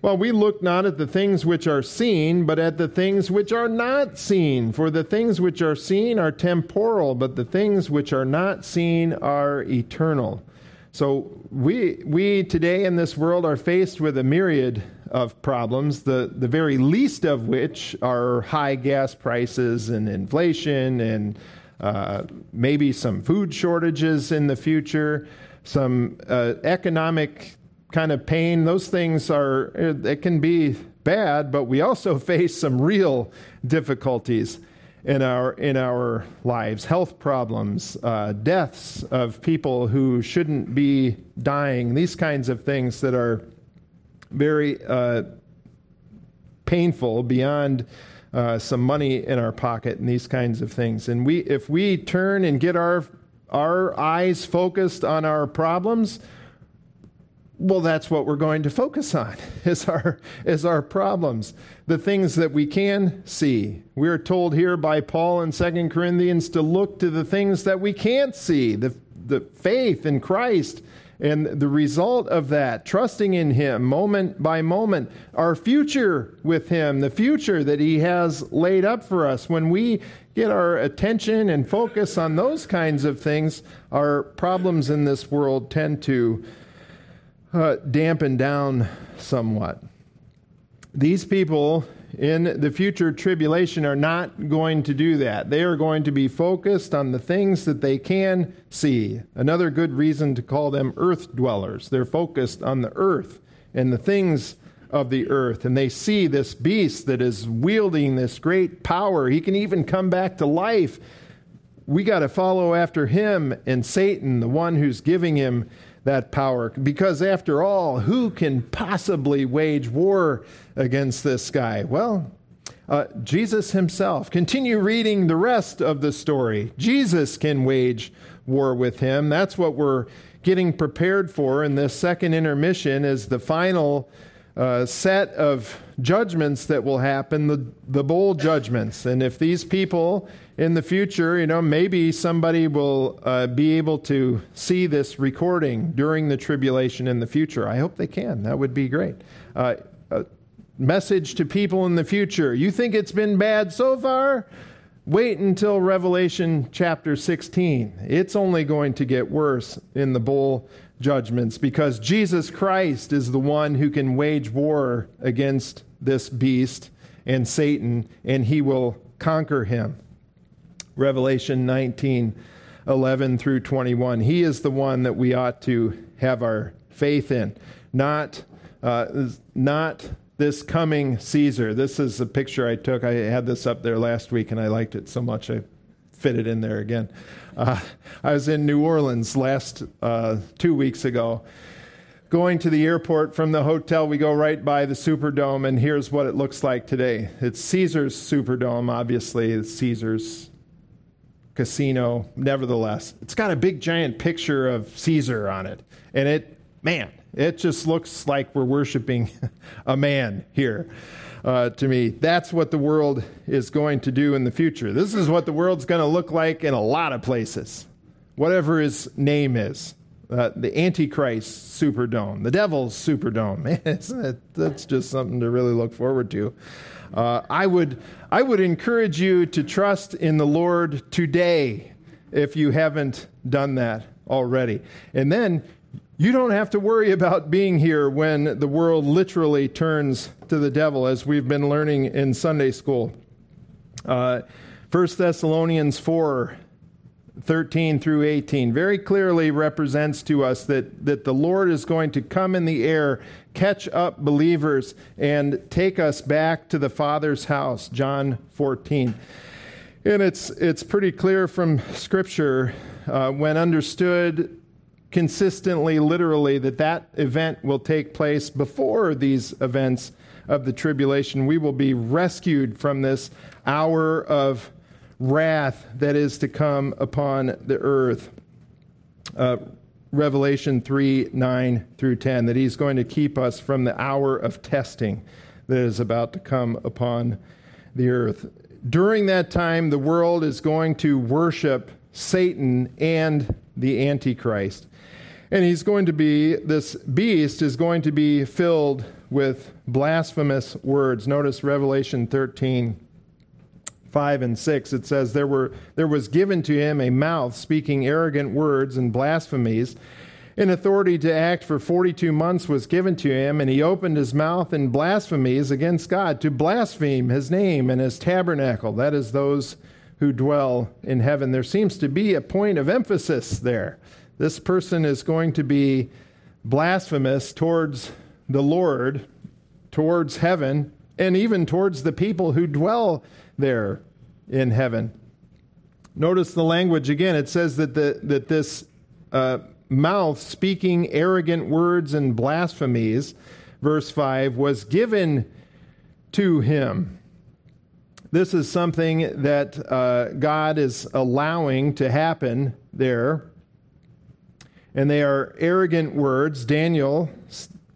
[0.05, 3.51] well, we look not at the things which are seen, but at the things which
[3.51, 4.71] are not seen.
[4.71, 9.13] For the things which are seen are temporal, but the things which are not seen
[9.13, 10.43] are eternal.
[10.91, 16.31] So we, we today in this world are faced with a myriad of problems, the,
[16.35, 21.39] the very least of which are high gas prices and inflation and
[21.79, 25.27] uh, maybe some food shortages in the future,
[25.63, 27.54] some uh, economic
[27.95, 30.73] kind of pain, those things are, it can be
[31.05, 33.31] bad, but we also face some real
[33.65, 34.59] difficulties
[35.05, 36.83] in our in our lives.
[36.83, 41.93] Health problems uh, deaths of people who shouldn't be dying.
[41.93, 43.47] These kinds of things that are
[44.31, 45.23] very uh,
[46.65, 47.85] painful beyond
[48.33, 51.07] uh, some money in our pocket and these kinds of things.
[51.07, 53.05] And we if we turn and get our
[53.51, 56.19] our eyes focused on our problems
[57.57, 61.53] well, that's what we're going to focus on is our, is our problems,
[61.87, 63.81] the things that we can see.
[63.95, 67.93] We're told here by Paul in 2 Corinthians to look to the things that we
[67.93, 70.81] can't see, the, the faith in Christ
[71.19, 76.99] and the result of that, trusting in Him moment by moment, our future with Him,
[76.99, 79.49] the future that He has laid up for us.
[79.49, 80.01] When we
[80.35, 83.63] get our attention and focus on those kinds of things,
[83.93, 86.43] our problems in this world tend to
[87.53, 89.81] uh, dampen down somewhat.
[90.93, 91.85] These people
[92.17, 95.49] in the future tribulation are not going to do that.
[95.49, 99.21] They are going to be focused on the things that they can see.
[99.35, 101.89] Another good reason to call them earth dwellers.
[101.89, 103.41] They're focused on the earth
[103.73, 104.55] and the things
[104.89, 105.65] of the earth.
[105.65, 109.29] And they see this beast that is wielding this great power.
[109.29, 110.99] He can even come back to life.
[111.85, 115.69] We got to follow after him and Satan, the one who's giving him
[116.05, 116.69] that power.
[116.69, 121.83] Because after all, who can possibly wage war against this guy?
[121.83, 122.31] Well,
[122.87, 124.29] uh, Jesus himself.
[124.29, 126.71] Continue reading the rest of the story.
[126.77, 128.13] Jesus can wage
[128.45, 129.29] war with him.
[129.29, 130.05] That's what we're
[130.43, 134.07] getting prepared for in this second intermission is the final
[134.57, 139.05] uh, set of judgments that will happen, the, the bowl judgments.
[139.05, 143.99] And if these people in the future, you know, maybe somebody will uh, be able
[143.99, 147.67] to see this recording during the tribulation in the future.
[147.67, 148.43] I hope they can.
[148.43, 149.15] That would be great.
[149.55, 149.75] Uh,
[150.77, 152.53] message to people in the future.
[152.53, 154.47] You think it's been bad so far?
[155.05, 157.93] Wait until Revelation chapter 16.
[158.07, 160.67] It's only going to get worse in the bowl
[160.99, 166.89] judgments because Jesus Christ is the one who can wage war against this beast
[167.25, 169.97] and Satan, and he will conquer him.
[170.95, 172.35] Revelation 19
[172.87, 174.19] 11 through 21.
[174.21, 177.55] He is the one that we ought to have our faith in,
[177.91, 178.43] not,
[178.83, 181.73] uh, not this coming Caesar.
[181.73, 183.03] This is a picture I took.
[183.03, 185.61] I had this up there last week and I liked it so much I
[186.25, 187.07] fit it in there again.
[187.55, 187.79] Uh,
[188.23, 191.43] I was in New Orleans last uh, two weeks ago.
[192.31, 196.11] Going to the airport from the hotel, we go right by the Superdome, and here's
[196.11, 197.29] what it looks like today.
[197.41, 200.49] It's Caesar's Superdome, obviously, it's Caesar's
[201.53, 202.27] casino.
[202.35, 205.83] Nevertheless, it's got a big giant picture of Caesar on it.
[206.15, 209.29] And it, man, it just looks like we're worshiping
[209.85, 210.89] a man here
[211.45, 212.09] uh, to me.
[212.09, 214.91] That's what the world is going to do in the future.
[214.91, 217.85] This is what the world's going to look like in a lot of places,
[218.35, 219.93] whatever his name is.
[220.27, 223.85] Uh, the Antichrist Superdome, the Devil's Superdome.
[223.85, 226.51] Isn't that's just something to really look forward to.
[227.13, 231.93] Uh, I would I would encourage you to trust in the Lord today
[232.31, 234.81] if you haven't done that already.
[235.13, 235.63] And then
[236.17, 240.71] you don't have to worry about being here when the world literally turns to the
[240.71, 243.13] devil, as we've been learning in Sunday school.
[244.05, 244.41] Uh,
[244.91, 246.57] 1 Thessalonians 4
[247.41, 252.21] 13 through 18 very clearly represents to us that, that the Lord is going to
[252.21, 253.21] come in the air,
[253.53, 257.89] catch up believers, and take us back to the Father's house.
[257.89, 259.13] John 14.
[260.05, 262.73] And it's, it's pretty clear from Scripture
[263.05, 264.61] uh, when understood
[265.11, 270.11] consistently, literally, that that event will take place before these events
[270.47, 271.45] of the tribulation.
[271.45, 273.31] We will be rescued from this
[273.65, 274.71] hour of
[275.19, 278.29] wrath that is to come upon the earth.
[279.35, 279.57] Uh,
[280.11, 284.61] Revelation 3 9 through 10, that he's going to keep us from the hour of
[284.61, 285.23] testing
[285.67, 287.37] that is about to come upon
[287.95, 288.45] the earth.
[288.89, 294.87] During that time, the world is going to worship Satan and the Antichrist.
[295.51, 301.27] And he's going to be, this beast is going to be filled with blasphemous words.
[301.27, 302.99] Notice Revelation 13,
[304.11, 304.93] 5 and 6.
[304.93, 309.13] It says, There, were, there was given to him a mouth speaking arrogant words and
[309.13, 309.95] blasphemies.
[310.57, 314.33] An authority to act for 42 months was given to him, and he opened his
[314.33, 318.93] mouth in blasphemies against God, to blaspheme his name and his tabernacle.
[318.93, 319.75] That is, those
[320.19, 321.51] who dwell in heaven.
[321.51, 323.99] There seems to be a point of emphasis there.
[324.37, 326.09] This person is going to be
[326.63, 328.11] blasphemous towards
[328.49, 329.27] the Lord,
[329.91, 333.23] towards heaven, and even towards the people who dwell
[333.57, 334.01] there
[334.49, 335.17] in heaven.
[336.15, 337.35] Notice the language again.
[337.35, 338.85] It says that, the, that this
[339.31, 343.35] uh, mouth speaking arrogant words and blasphemies,
[343.81, 345.49] verse 5, was given
[346.33, 347.19] to him.
[348.31, 353.49] This is something that uh, God is allowing to happen there
[354.95, 356.65] and they are arrogant words.
[356.65, 357.29] Daniel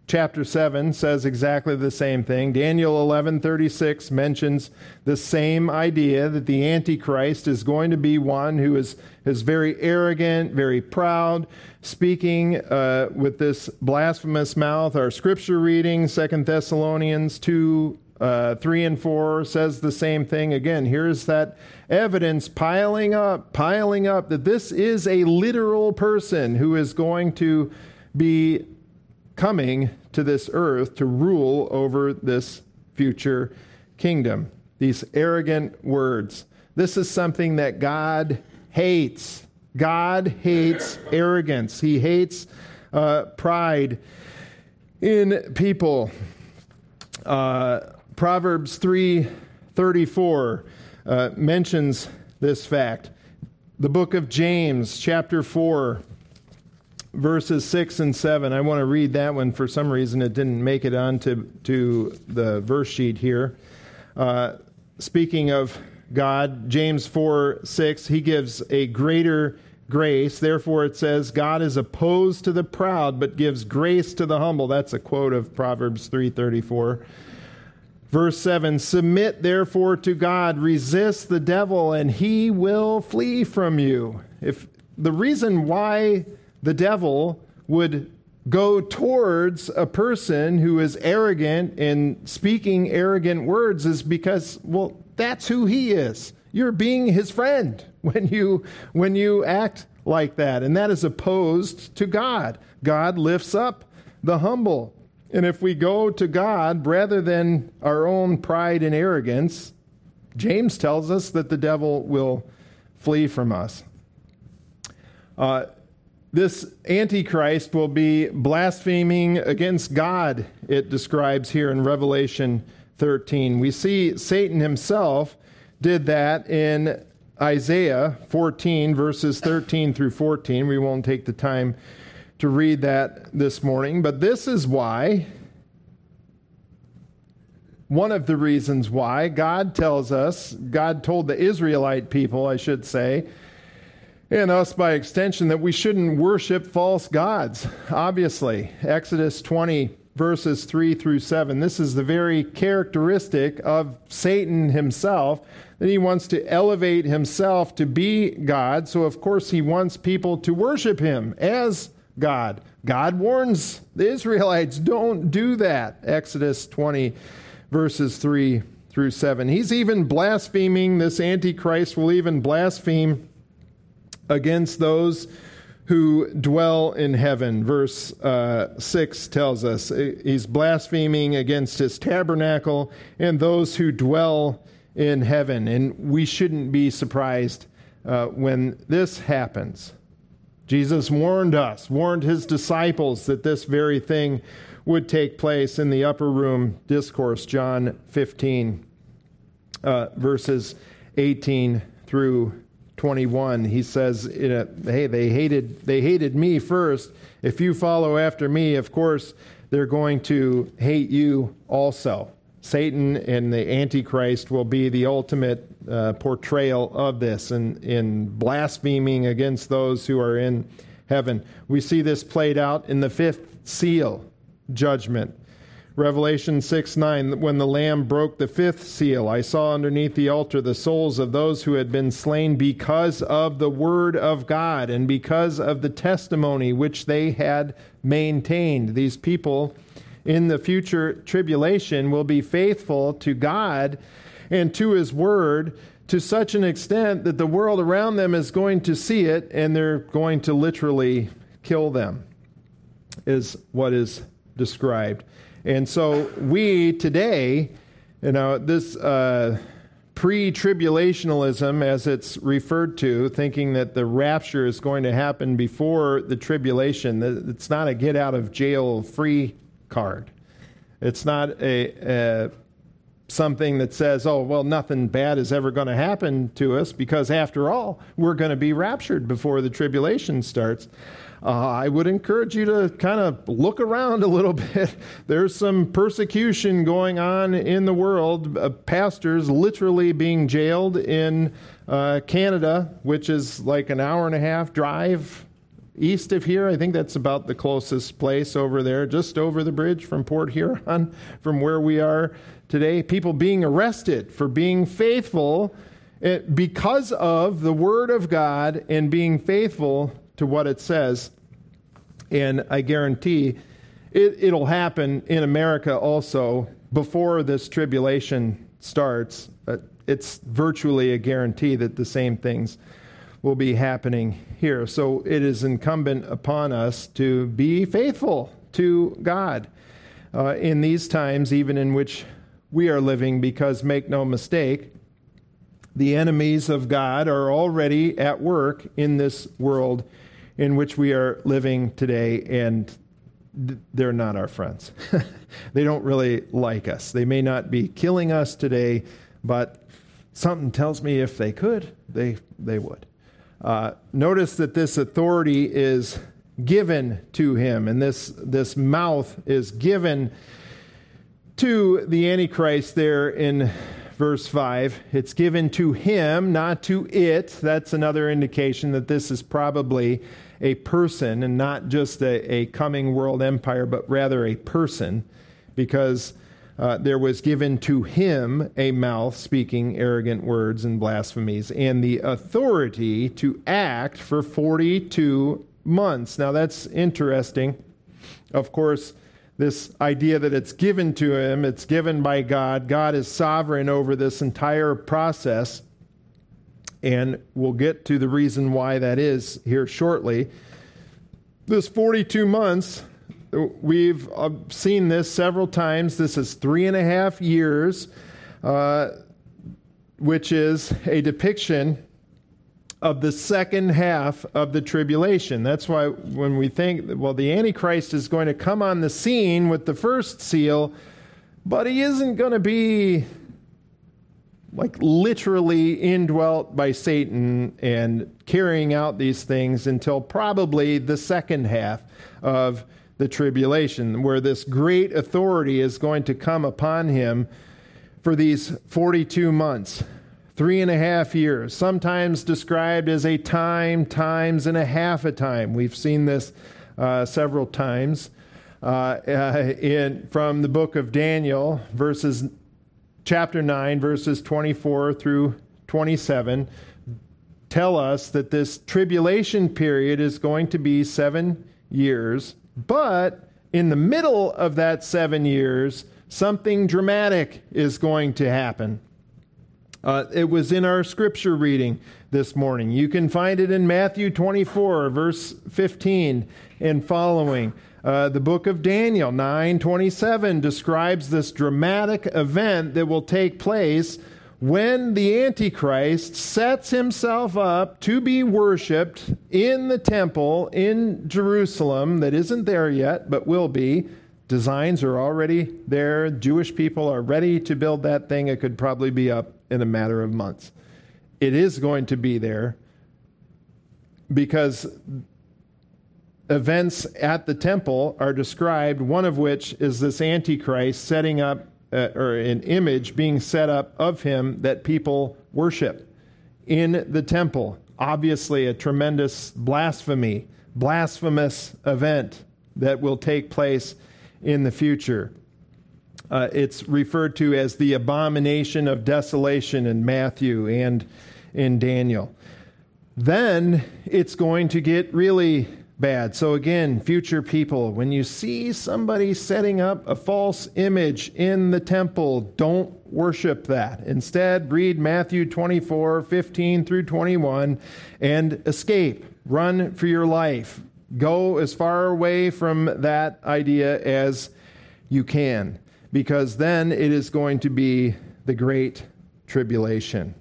[0.06, 2.52] chapter 7 says exactly the same thing.
[2.52, 4.70] Daniel 11:36 mentions
[5.04, 9.80] the same idea that the antichrist is going to be one who is is very
[9.80, 11.46] arrogant, very proud,
[11.80, 14.96] speaking uh, with this blasphemous mouth.
[14.96, 20.52] Our scripture reading, 2 Thessalonians 2 uh, 3 and 4 says the same thing.
[20.52, 21.56] Again, here's that
[21.88, 27.70] evidence piling up, piling up that this is a literal person who is going to
[28.14, 28.66] be
[29.36, 32.60] coming to this earth to rule over this
[32.94, 33.54] future
[33.96, 34.50] kingdom.
[34.78, 36.44] These arrogant words.
[36.76, 39.46] This is something that God hates.
[39.76, 42.46] God hates arrogance, He hates
[42.92, 43.98] uh, pride
[45.00, 46.10] in people.
[47.24, 47.80] Uh,
[48.20, 50.64] Proverbs 3:34
[51.06, 53.08] uh, mentions this fact.
[53.78, 56.02] The book of James, chapter 4,
[57.14, 58.52] verses 6 and 7.
[58.52, 59.52] I want to read that one.
[59.52, 63.56] For some reason, it didn't make it onto to the verse sheet here.
[64.14, 64.56] Uh,
[64.98, 65.78] speaking of
[66.12, 69.58] God, James 4 6, he gives a greater
[69.88, 70.38] grace.
[70.38, 74.68] Therefore, it says, God is opposed to the proud, but gives grace to the humble.
[74.68, 77.00] That's a quote of Proverbs 334.
[78.10, 84.22] Verse 7 Submit therefore to God, resist the devil, and he will flee from you.
[84.40, 84.66] If
[84.98, 86.26] the reason why
[86.62, 88.12] the devil would
[88.48, 95.48] go towards a person who is arrogant and speaking arrogant words is because, well, that's
[95.48, 96.32] who he is.
[96.52, 101.94] You're being his friend when you when you act like that, and that is opposed
[101.96, 102.58] to God.
[102.82, 103.84] God lifts up
[104.24, 104.94] the humble.
[105.32, 109.72] And if we go to God rather than our own pride and arrogance,
[110.36, 112.44] James tells us that the devil will
[112.98, 113.84] flee from us.
[115.38, 115.66] Uh,
[116.32, 122.64] this Antichrist will be blaspheming against God, it describes here in Revelation
[122.98, 123.58] 13.
[123.58, 125.36] We see Satan himself
[125.80, 127.04] did that in
[127.40, 130.68] Isaiah 14, verses 13 through 14.
[130.68, 131.74] We won't take the time
[132.40, 135.26] to read that this morning, but this is why,
[137.88, 142.84] one of the reasons why God tells us, God told the Israelite people, I should
[142.84, 143.26] say,
[144.30, 147.66] and us by extension, that we shouldn't worship false gods.
[147.90, 151.60] Obviously, Exodus 20, verses 3 through 7.
[151.60, 155.40] This is the very characteristic of Satan himself
[155.78, 158.88] that he wants to elevate himself to be God.
[158.88, 161.90] So, of course, he wants people to worship him as
[162.20, 162.60] God.
[162.84, 166.00] God warns the Israelites don't do that.
[166.04, 167.14] Exodus 20,
[167.70, 169.48] verses 3 through 7.
[169.48, 173.28] He's even blaspheming, this Antichrist will even blaspheme
[174.28, 175.28] against those
[175.86, 177.64] who dwell in heaven.
[177.64, 184.62] Verse uh, 6 tells us he's blaspheming against his tabernacle and those who dwell
[184.94, 185.66] in heaven.
[185.66, 187.66] And we shouldn't be surprised
[188.04, 189.92] uh, when this happens.
[190.70, 194.40] Jesus warned us, warned his disciples that this very thing
[194.84, 196.78] would take place in the upper room.
[196.86, 198.86] Discourse, John 15,
[199.82, 200.76] uh, verses
[201.16, 202.52] 18 through
[202.98, 207.10] 21 he says hey they hated they hated me first.
[207.42, 209.34] If you follow after me of course
[209.70, 212.30] they're going to hate you also.
[212.60, 219.26] Satan and the antichrist will be the ultimate uh, portrayal of this and in blaspheming
[219.26, 220.68] against those who are in
[221.08, 224.24] heaven we see this played out in the fifth seal
[224.72, 225.34] judgment
[226.00, 230.60] Revelation 6 9, when the Lamb broke the fifth seal, I saw underneath the altar
[230.60, 235.06] the souls of those who had been slain because of the word of God and
[235.06, 238.94] because of the testimony which they had maintained.
[238.94, 239.74] These people
[240.24, 243.98] in the future tribulation will be faithful to God
[244.50, 245.78] and to his word
[246.08, 249.76] to such an extent that the world around them is going to see it and
[249.76, 251.30] they're going to literally
[251.62, 252.24] kill them,
[253.26, 254.22] is what is
[254.56, 255.22] described.
[255.64, 257.70] And so we today,
[258.22, 259.58] you know, this uh,
[260.16, 266.22] pre tribulationalism, as it's referred to, thinking that the rapture is going to happen before
[266.22, 269.54] the tribulation, it's not a get out of jail free
[269.88, 270.30] card.
[271.00, 272.50] It's not a, a
[273.30, 277.30] something that says, oh, well, nothing bad is ever going to happen to us because,
[277.30, 280.88] after all, we're going to be raptured before the tribulation starts
[281.42, 284.94] uh, I would encourage you to kind of look around a little bit.
[285.26, 288.56] There's some persecution going on in the world.
[288.56, 291.52] Uh, pastors literally being jailed in
[291.88, 295.46] uh, Canada, which is like an hour and a half drive
[296.00, 296.68] east of here.
[296.68, 300.50] I think that's about the closest place over there, just over the bridge from Port
[300.50, 302.32] Huron, from where we are
[302.68, 303.02] today.
[303.02, 305.74] People being arrested for being faithful
[306.22, 311.30] eh, because of the Word of God and being faithful to what it says.
[312.30, 313.58] And I guarantee
[314.12, 319.50] it, will happen in America also before this tribulation starts.
[319.68, 319.76] Uh,
[320.06, 322.78] it's virtually a guarantee that the same things
[323.42, 324.86] will be happening here.
[324.86, 329.68] So it is incumbent upon us to be faithful to God
[330.34, 332.24] uh, in these times, even in which
[332.70, 334.92] we are living, because make no mistake,
[335.96, 340.04] the enemies of God are already at work in this world
[340.56, 342.96] in which we are living today, and
[343.52, 344.92] they're not our friends.
[345.72, 347.10] they don't really like us.
[347.10, 349.02] They may not be killing us today,
[349.42, 349.88] but
[350.32, 353.06] something tells me if they could, they, they would.
[353.60, 356.18] Uh, notice that this authority is
[356.64, 360.32] given to him, and this, this mouth is given
[361.56, 363.70] to the Antichrist there in
[364.16, 365.00] verse 5.
[365.12, 367.48] It's given to him, not to it.
[367.60, 370.22] That's another indication that this is probably
[370.62, 375.24] a person and not just a, a coming world empire, but rather a person,
[375.74, 376.32] because
[376.80, 382.18] uh, there was given to him a mouth speaking arrogant words and blasphemies, and the
[382.20, 386.38] authority to act for 42 months.
[386.38, 387.84] Now that's interesting.
[388.54, 389.12] Of course,
[389.58, 392.88] this idea that it's given to him, it's given by God.
[392.88, 395.82] God is sovereign over this entire process.
[397.02, 400.48] And we'll get to the reason why that is here shortly.
[401.66, 403.02] This 42 months
[403.52, 406.16] We've uh, seen this several times.
[406.16, 408.08] This is three and a half years,
[408.62, 409.10] uh,
[410.18, 412.06] which is a depiction
[413.02, 415.62] of the second half of the tribulation.
[415.62, 419.68] That's why when we think, well, the Antichrist is going to come on the scene
[419.68, 420.92] with the first seal,
[421.66, 423.24] but he isn't going to be
[424.72, 432.02] like literally indwelt by Satan and carrying out these things until probably the second half
[432.42, 432.84] of
[433.20, 437.46] the tribulation, where this great authority is going to come upon him
[438.22, 440.02] for these 42 months,
[440.56, 445.32] three and a half years, sometimes described as a time, times and a half a
[445.32, 445.74] time.
[445.74, 446.54] We've seen this
[446.96, 448.30] uh, several times
[448.82, 452.44] uh, uh, in, from the book of Daniel, verses
[453.26, 455.56] chapter 9, verses 24 through
[455.88, 456.70] 27
[457.68, 462.56] tell us that this tribulation period is going to be seven years
[462.86, 469.00] but in the middle of that seven years, something dramatic is going to happen.
[470.02, 472.00] Uh, it was in our scripture reading
[472.30, 472.90] this morning.
[472.90, 476.48] You can find it in Matthew 24, verse 15
[476.80, 477.72] and following.
[478.02, 484.18] Uh, the book of Daniel 9:27 describes this dramatic event that will take place
[484.60, 492.34] when the Antichrist sets himself up to be worshiped in the temple in Jerusalem that
[492.34, 494.06] isn't there yet, but will be.
[494.48, 496.28] Designs are already there.
[496.28, 498.48] Jewish people are ready to build that thing.
[498.48, 500.72] It could probably be up in a matter of months.
[501.40, 502.76] It is going to be there
[504.32, 504.86] because
[506.50, 512.08] events at the temple are described, one of which is this Antichrist setting up uh,
[512.14, 516.12] or an image being set up of him that people worship
[516.66, 517.78] in the temple.
[517.98, 522.44] Obviously, a tremendous blasphemy, blasphemous event
[522.76, 523.94] that will take place
[524.42, 525.32] in the future.
[526.30, 531.04] Uh, it's referred to as the abomination of desolation in Matthew and
[531.54, 532.34] in Daniel.
[533.16, 535.68] Then it's going to get really
[536.00, 536.34] bad.
[536.34, 541.80] So, again, future people, when you see somebody setting up a false image in the
[541.80, 544.00] temple, don't worship that.
[544.06, 547.78] Instead, read Matthew 24, 15 through 21,
[548.20, 549.26] and escape.
[549.44, 550.80] Run for your life.
[551.18, 554.50] Go as far away from that idea as
[555.10, 555.78] you can,
[556.12, 558.14] because then it is going to be
[558.46, 559.02] the great
[559.46, 560.34] tribulation.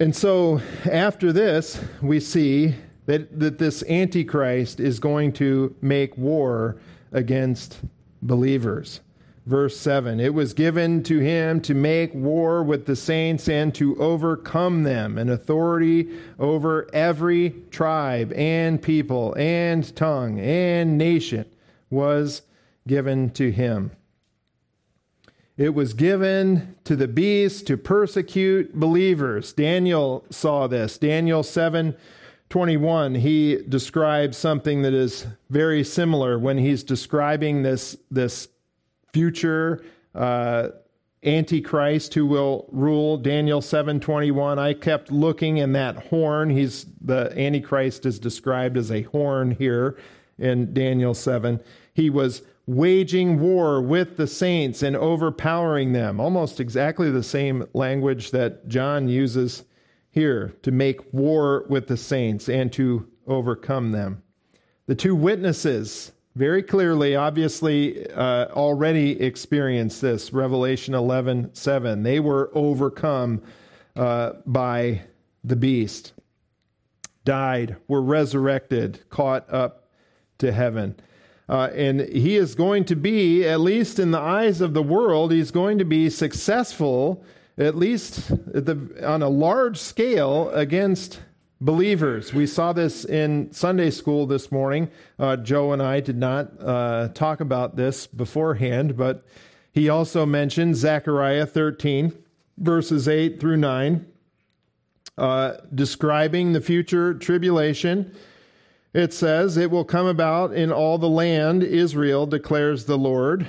[0.00, 2.74] And so after this, we see
[3.06, 6.76] that, that this Antichrist is going to make war
[7.12, 7.78] against
[8.20, 9.00] believers.
[9.46, 13.96] Verse 7 It was given to him to make war with the saints and to
[14.02, 21.44] overcome them, an authority over every tribe and people and tongue and nation
[21.90, 22.42] was
[22.88, 23.90] given to him.
[25.56, 29.52] It was given to the beast to persecute believers.
[29.52, 30.98] Daniel saw this.
[30.98, 31.96] Daniel 7
[32.50, 38.48] 21, he describes something that is very similar when he's describing this, this
[39.12, 39.84] future
[40.14, 40.68] uh,
[41.24, 48.04] antichrist who will rule daniel 721 i kept looking in that horn he's the antichrist
[48.04, 49.96] is described as a horn here
[50.38, 51.58] in daniel 7
[51.94, 56.20] he was waging war with the saints and overpowering them.
[56.20, 59.64] Almost exactly the same language that John uses
[60.10, 64.22] here to make war with the saints and to overcome them.
[64.86, 70.32] The two witnesses very clearly, obviously, uh, already experienced this.
[70.32, 72.02] Revelation 11 7.
[72.02, 73.42] They were overcome
[73.94, 75.02] uh, by
[75.44, 76.12] the beast,
[77.24, 79.88] died, were resurrected, caught up
[80.38, 80.96] to heaven.
[81.48, 85.30] Uh, and he is going to be, at least in the eyes of the world,
[85.30, 87.22] he's going to be successful,
[87.58, 91.20] at least at the, on a large scale, against
[91.60, 92.32] believers.
[92.32, 94.90] We saw this in Sunday school this morning.
[95.18, 99.26] Uh, Joe and I did not uh, talk about this beforehand, but
[99.72, 102.12] he also mentioned Zechariah 13,
[102.58, 104.06] verses 8 through 9,
[105.18, 108.14] uh, describing the future tribulation.
[108.94, 113.46] It says, It will come about in all the land, Israel declares the Lord.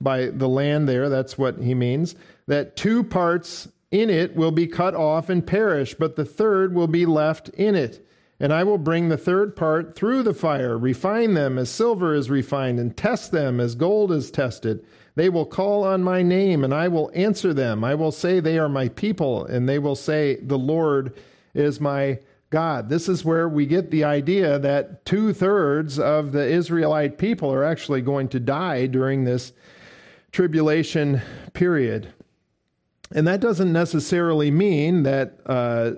[0.00, 2.14] By the land there, that's what he means.
[2.46, 6.86] That two parts in it will be cut off and perish, but the third will
[6.86, 8.06] be left in it.
[8.38, 12.28] And I will bring the third part through the fire, refine them as silver is
[12.30, 14.84] refined, and test them as gold is tested.
[15.14, 17.82] They will call on my name, and I will answer them.
[17.82, 21.14] I will say, They are my people, and they will say, The Lord
[21.54, 22.18] is my
[22.56, 22.88] God.
[22.88, 27.62] This is where we get the idea that two thirds of the Israelite people are
[27.62, 29.52] actually going to die during this
[30.32, 31.20] tribulation
[31.52, 32.14] period.
[33.14, 35.90] And that doesn't necessarily mean that uh,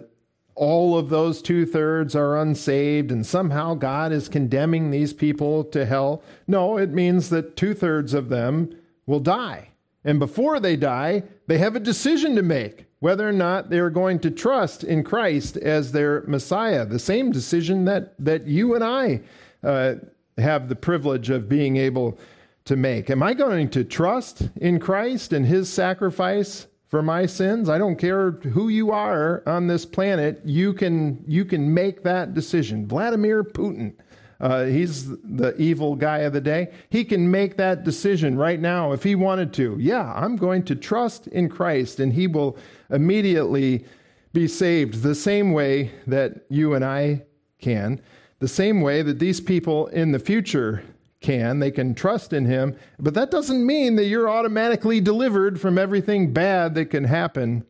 [0.56, 5.86] all of those two thirds are unsaved and somehow God is condemning these people to
[5.86, 6.24] hell.
[6.48, 9.68] No, it means that two thirds of them will die.
[10.02, 14.18] And before they die, they have a decision to make whether or not they're going
[14.20, 16.84] to trust in Christ as their Messiah.
[16.84, 19.20] The same decision that, that you and I
[19.62, 19.96] uh,
[20.36, 22.18] have the privilege of being able
[22.64, 23.08] to make.
[23.10, 27.68] Am I going to trust in Christ and his sacrifice for my sins.
[27.68, 30.40] I don't care who you are on this planet.
[30.44, 32.88] You can you can make that decision.
[32.88, 33.92] Vladimir Putin,
[34.40, 36.72] uh, he's the evil guy of the day.
[36.88, 39.76] He can make that decision right now if he wanted to.
[39.78, 42.56] Yeah, I'm going to trust in Christ, and he will
[42.90, 43.84] immediately
[44.32, 45.02] be saved.
[45.02, 47.22] The same way that you and I
[47.60, 48.00] can.
[48.38, 50.82] The same way that these people in the future
[51.20, 51.58] can.
[51.58, 52.76] They can trust in Him.
[52.98, 57.64] But that doesn't mean that you're automatically delivered from everything bad that can happen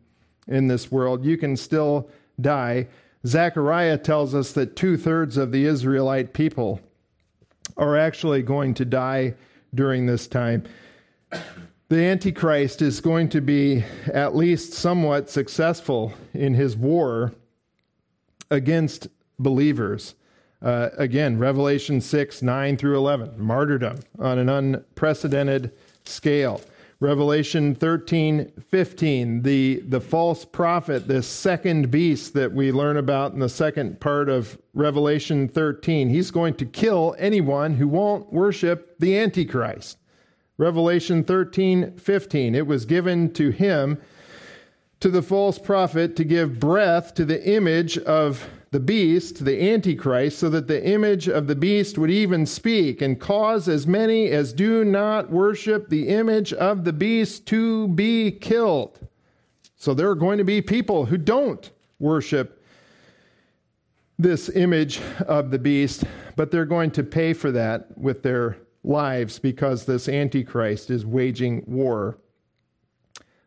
[0.47, 1.25] in this world.
[1.25, 2.11] You can still
[2.41, 2.89] die.
[3.27, 6.81] Zechariah tells us that two thirds of the Israelite people
[7.77, 9.35] are actually going to die
[9.75, 10.65] during this time.
[11.91, 13.83] The Antichrist is going to be
[14.13, 17.33] at least somewhat successful in his war
[18.51, 19.09] against
[19.39, 20.15] believers.
[20.61, 25.73] Uh, again, Revelation 6, 9 through 11, martyrdom on an unprecedented
[26.05, 26.61] scale.
[27.01, 33.39] Revelation 13, 15, the, the false prophet, this second beast that we learn about in
[33.39, 39.17] the second part of Revelation 13, he's going to kill anyone who won't worship the
[39.17, 39.98] Antichrist.
[40.59, 43.99] Revelation 13, 15, it was given to him,
[44.99, 50.39] to the false prophet, to give breath to the image of the beast, the Antichrist,
[50.39, 54.53] so that the image of the beast would even speak and cause as many as
[54.53, 58.99] do not worship the image of the beast to be killed.
[59.77, 62.63] So there are going to be people who don't worship
[64.19, 66.03] this image of the beast,
[66.35, 71.63] but they're going to pay for that with their lives because this Antichrist is waging
[71.67, 72.19] war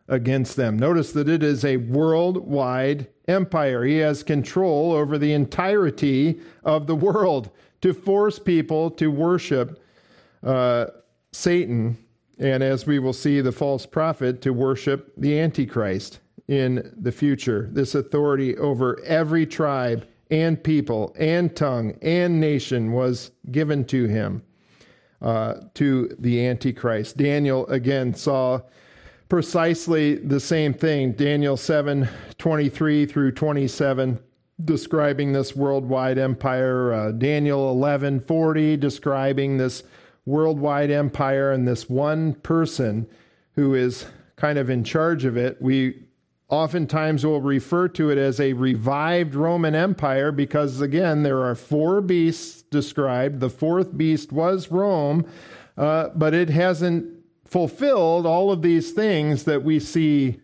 [0.07, 0.77] against them.
[0.77, 3.83] Notice that it is a worldwide empire.
[3.83, 7.49] He has control over the entirety of the world
[7.81, 9.81] to force people to worship
[10.43, 10.87] uh,
[11.31, 11.97] Satan,
[12.37, 17.69] and as we will see, the false prophet to worship the Antichrist in the future.
[17.71, 24.43] This authority over every tribe and people and tongue and nation was given to him,
[25.21, 27.17] uh, to the Antichrist.
[27.17, 28.61] Daniel again saw
[29.29, 31.13] precisely the same thing.
[31.13, 32.07] Daniel 7
[32.37, 34.19] 23 through 27,
[34.65, 36.93] describing this worldwide empire.
[36.93, 39.83] Uh, Daniel 11 40, describing this
[40.25, 43.07] worldwide empire and this one person
[43.53, 44.05] who is
[44.35, 45.61] kind of in charge of it.
[45.61, 46.03] We
[46.51, 52.01] oftentimes we'll refer to it as a revived Roman Empire because, again, there are four
[52.01, 53.39] beasts described.
[53.39, 55.25] The fourth beast was Rome,
[55.77, 57.07] uh, but it hasn't
[57.45, 60.41] fulfilled all of these things that we see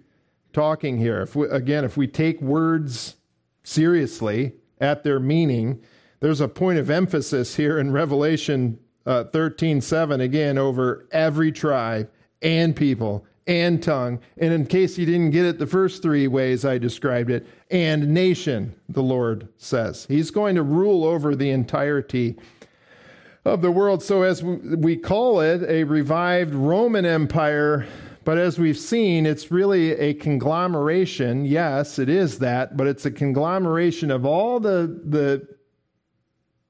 [0.53, 1.21] talking here.
[1.21, 3.17] If we, again, if we take words
[3.63, 5.81] seriously at their meaning,
[6.21, 12.09] there's a point of emphasis here in Revelation uh, 13 7, again, over every tribe
[12.41, 14.19] and people and tongue.
[14.37, 18.13] And in case you didn't get it the first three ways I described it, and
[18.13, 20.05] nation, the Lord says.
[20.09, 22.37] He's going to rule over the entirety
[23.45, 24.03] of the world.
[24.03, 27.87] So, as we call it a revived Roman Empire,
[28.25, 31.45] but as we've seen, it's really a conglomeration.
[31.45, 35.47] Yes, it is that, but it's a conglomeration of all the, the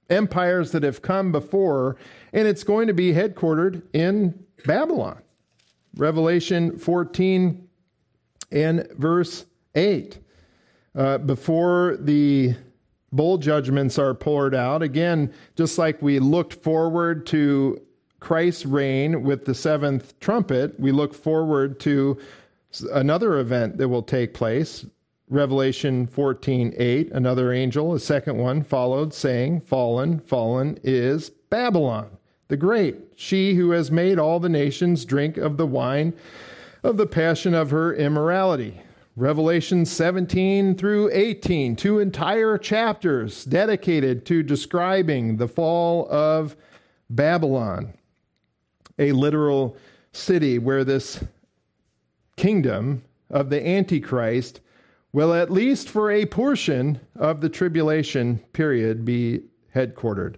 [0.10, 1.98] empires that have come before,
[2.32, 5.20] and it's going to be headquartered in Babylon.
[5.98, 7.68] Revelation 14
[8.52, 9.46] and verse
[9.76, 10.20] 8.
[10.96, 12.56] Uh, before the
[13.12, 14.82] bowl judgments are poured out.
[14.82, 17.82] Again, just like we looked forward to
[18.20, 22.18] Christ's reign with the seventh trumpet, we look forward to
[22.94, 24.86] another event that will take place.
[25.30, 32.17] Revelation 14 8, another angel, a second one, followed, saying, Fallen, fallen is Babylon
[32.48, 36.14] the Great, she who has made all the nations drink of the wine
[36.84, 38.82] of the passion of her immorality.
[39.16, 46.56] Revelation 17 through 18, two entire chapters dedicated to describing the fall of
[47.10, 47.94] Babylon,
[49.00, 49.76] a literal
[50.12, 51.24] city where this
[52.36, 54.62] kingdom of the Antichrist
[55.12, 59.42] will, at least for a portion of the tribulation period, be
[59.74, 60.36] headquartered.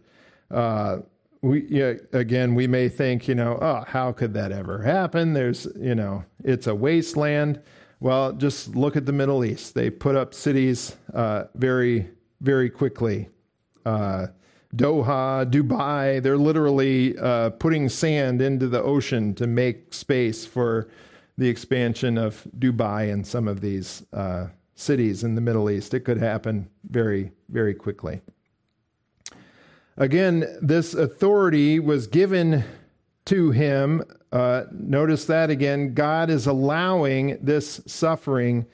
[0.50, 1.00] Uh,
[1.42, 5.34] we yeah, again, we may think, you know, oh, how could that ever happen?
[5.34, 7.62] There's, you know, it's a wasteland.
[8.02, 9.74] Well, just look at the Middle East.
[9.74, 12.10] They put up cities uh, very,
[12.42, 13.30] very quickly.
[13.86, 14.28] Uh,
[14.76, 20.90] Doha, Dubai, they're literally uh, putting sand into the ocean to make space for
[21.38, 25.94] the expansion of Dubai and some of these uh, cities in the Middle East.
[25.94, 28.22] It could happen very, very quickly.
[30.00, 32.64] Again, this authority was given
[33.26, 34.02] to him.
[34.32, 35.94] Uh, notice that again.
[35.94, 38.66] God is allowing this suffering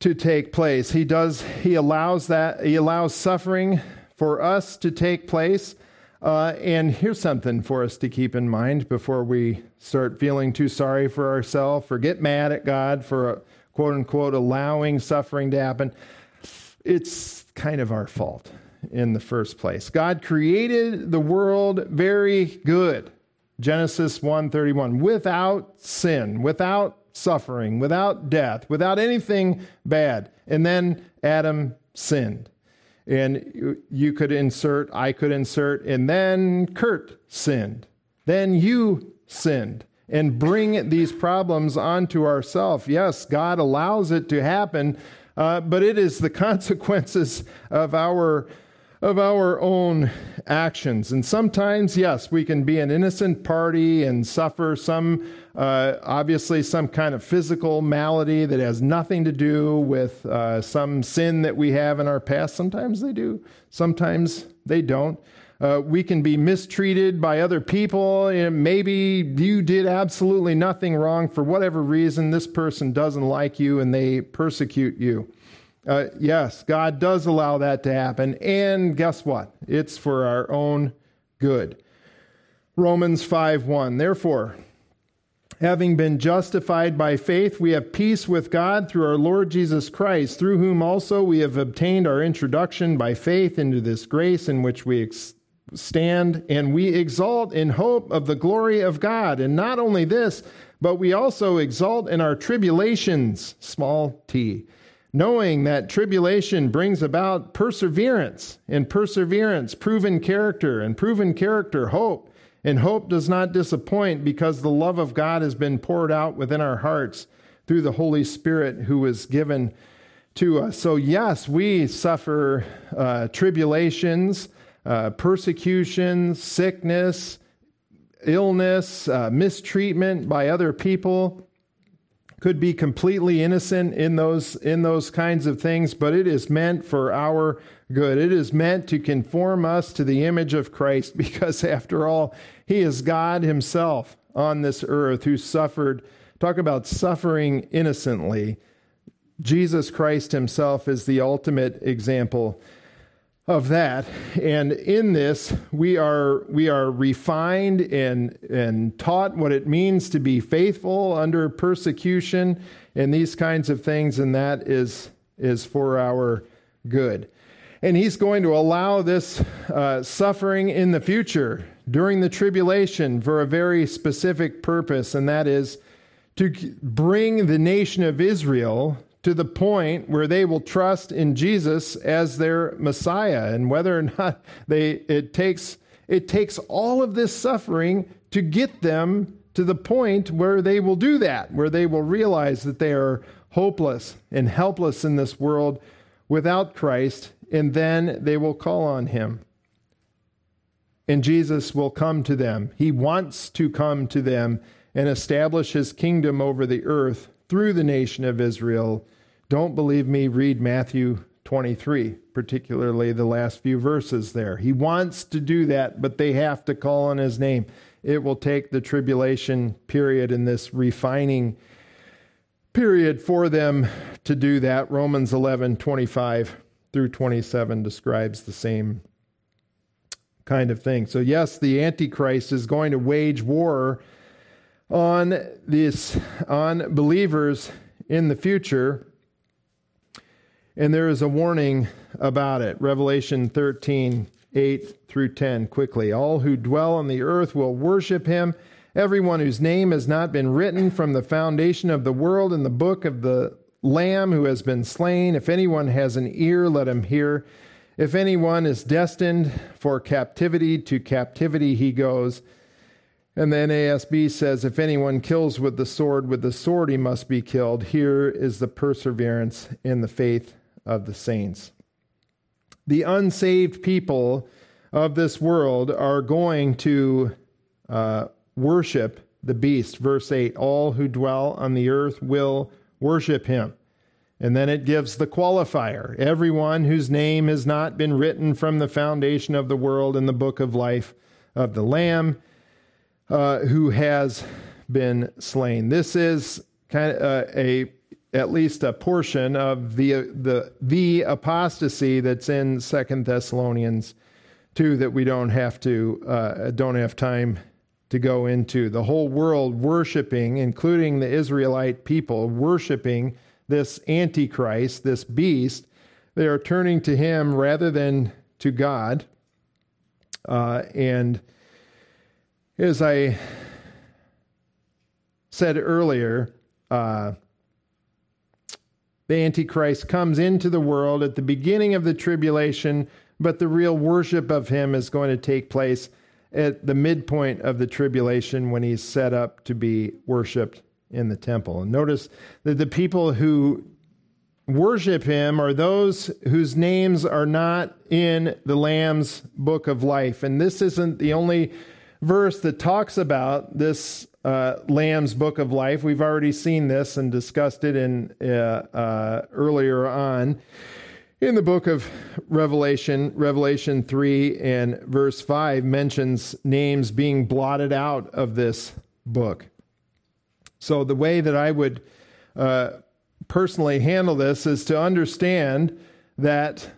[0.00, 0.92] to take place.
[0.92, 3.82] He does, he allows that, he allows suffering
[4.16, 5.74] for us to take place.
[6.22, 10.68] Uh, and here's something for us to keep in mind before we start feeling too
[10.68, 13.40] sorry for ourselves or get mad at God for uh,
[13.74, 15.92] quote unquote allowing suffering to happen.
[16.86, 18.50] It's kind of our fault
[18.90, 19.90] in the first place.
[19.90, 23.10] God created the world very good.
[23.60, 30.30] Genesis 1:31 without sin, without suffering, without death, without anything bad.
[30.46, 32.48] And then Adam sinned.
[33.06, 37.86] And you could insert, I could insert, and then Kurt sinned.
[38.26, 42.86] Then you sinned and bring these problems onto ourselves.
[42.86, 44.98] Yes, God allows it to happen,
[45.36, 48.46] uh, but it is the consequences of our
[49.00, 50.10] of our own
[50.46, 51.12] actions.
[51.12, 56.88] And sometimes, yes, we can be an innocent party and suffer some, uh, obviously, some
[56.88, 61.70] kind of physical malady that has nothing to do with uh, some sin that we
[61.72, 62.56] have in our past.
[62.56, 65.18] Sometimes they do, sometimes they don't.
[65.60, 68.28] Uh, we can be mistreated by other people.
[68.28, 72.30] And maybe you did absolutely nothing wrong for whatever reason.
[72.30, 75.28] This person doesn't like you and they persecute you.
[75.88, 78.34] Uh, yes, God does allow that to happen.
[78.42, 79.56] And guess what?
[79.66, 80.92] It's for our own
[81.38, 81.82] good.
[82.76, 83.96] Romans 5 1.
[83.96, 84.56] Therefore,
[85.62, 90.38] having been justified by faith, we have peace with God through our Lord Jesus Christ,
[90.38, 94.84] through whom also we have obtained our introduction by faith into this grace in which
[94.84, 95.34] we ex-
[95.72, 99.40] stand, and we exalt in hope of the glory of God.
[99.40, 100.42] And not only this,
[100.82, 104.66] but we also exalt in our tribulations, small t
[105.12, 112.30] knowing that tribulation brings about perseverance, and perseverance, proven character, and proven character, hope.
[112.64, 116.60] And hope does not disappoint because the love of God has been poured out within
[116.60, 117.26] our hearts
[117.66, 119.72] through the Holy Spirit who was given
[120.34, 120.78] to us.
[120.78, 122.64] So, yes, we suffer
[122.96, 124.48] uh, tribulations,
[124.84, 127.38] uh, persecution, sickness,
[128.26, 131.47] illness, uh, mistreatment by other people
[132.40, 136.84] could be completely innocent in those in those kinds of things but it is meant
[136.84, 137.60] for our
[137.92, 138.18] good.
[138.18, 142.34] It is meant to conform us to the image of Christ because after all
[142.66, 146.02] he is God himself on this earth who suffered.
[146.38, 148.58] Talk about suffering innocently.
[149.40, 152.60] Jesus Christ himself is the ultimate example
[153.48, 154.04] of that.
[154.40, 160.20] And in this, we are, we are refined and, and taught what it means to
[160.20, 162.62] be faithful under persecution
[162.94, 166.44] and these kinds of things, and that is, is for our
[166.88, 167.30] good.
[167.80, 169.40] And he's going to allow this
[169.72, 175.46] uh, suffering in the future during the tribulation for a very specific purpose, and that
[175.46, 175.78] is
[176.36, 176.50] to
[176.82, 182.38] bring the nation of Israel to the point where they will trust in Jesus as
[182.38, 183.52] their Messiah.
[183.52, 188.82] And whether or not they it takes it takes all of this suffering to get
[188.82, 192.92] them to the point where they will do that where they will realize that they
[192.92, 195.82] are hopeless and helpless in this world
[196.28, 199.40] without Christ and then they will call on him.
[201.06, 202.70] And Jesus will come to them.
[202.76, 204.60] He wants to come to them
[204.94, 209.06] and establish his kingdom over the earth through the nation of Israel.
[209.48, 210.28] Don't believe me?
[210.28, 214.58] Read Matthew 23, particularly the last few verses there.
[214.58, 217.66] He wants to do that, but they have to call on his name.
[218.02, 221.56] It will take the tribulation period and this refining
[222.74, 223.86] period for them
[224.24, 224.90] to do that.
[224.90, 226.56] Romans 11, 25
[226.92, 229.00] through 27 describes the same
[230.44, 231.06] kind of thing.
[231.06, 234.00] So, yes, the Antichrist is going to wage war
[234.90, 235.30] on
[235.66, 236.18] this
[236.48, 237.70] on believers
[238.08, 239.08] in the future
[240.78, 241.88] and there is a warning
[242.20, 242.80] about it.
[242.80, 246.12] Revelation 13 8 through 10 quickly.
[246.12, 248.54] All who dwell on the earth will worship him.
[248.94, 252.70] Everyone whose name has not been written from the foundation of the world in the
[252.70, 255.34] book of the lamb who has been slain.
[255.34, 257.44] If anyone has an ear let him hear.
[257.96, 262.40] If anyone is destined for captivity to captivity he goes
[263.38, 267.28] and the NASB says, if anyone kills with the sword, with the sword he must
[267.28, 267.84] be killed.
[267.84, 271.70] Here is the perseverance in the faith of the saints.
[272.84, 274.48] The unsaved people
[274.92, 277.36] of this world are going to
[277.88, 278.26] uh,
[278.56, 279.98] worship the beast.
[279.98, 283.72] Verse 8 All who dwell on the earth will worship him.
[284.40, 288.88] And then it gives the qualifier everyone whose name has not been written from the
[288.88, 291.14] foundation of the world in the book of life
[291.54, 292.42] of the Lamb
[293.30, 294.44] uh, who has
[294.90, 295.88] been slain.
[295.88, 297.92] This is kind of uh, a
[298.34, 304.14] at least a portion of the the the apostasy that's in Second Thessalonians
[304.74, 307.58] two that we don't have to uh, don't have time
[308.10, 308.88] to go into.
[308.88, 313.36] The whole world worshiping, including the Israelite people, worshiping
[313.68, 315.86] this Antichrist, this beast.
[316.34, 319.24] They are turning to him rather than to God,
[320.48, 321.40] uh, and
[322.78, 323.36] as I
[325.50, 326.54] said earlier,
[326.90, 327.32] uh,
[329.26, 333.08] the Antichrist comes into the world at the beginning of the tribulation,
[333.40, 336.08] but the real worship of him is going to take place
[336.52, 341.36] at the midpoint of the tribulation when he's set up to be worshiped in the
[341.36, 341.82] temple.
[341.82, 342.28] And notice
[342.62, 343.84] that the people who
[344.66, 350.42] worship him are those whose names are not in the Lamb's book of life.
[350.42, 351.72] And this isn't the only
[352.22, 356.02] verse that talks about this uh, Lamb's Book of Life.
[356.02, 360.60] We've already seen this and discussed it in uh, uh, earlier on
[361.40, 362.08] in the book of
[362.48, 363.32] Revelation.
[363.34, 368.92] Revelation three and verse five mentions names being blotted out of this
[369.26, 369.66] book.
[370.78, 372.02] So the way that I would
[372.56, 372.90] uh,
[373.48, 375.98] personally handle this is to understand
[376.38, 376.88] that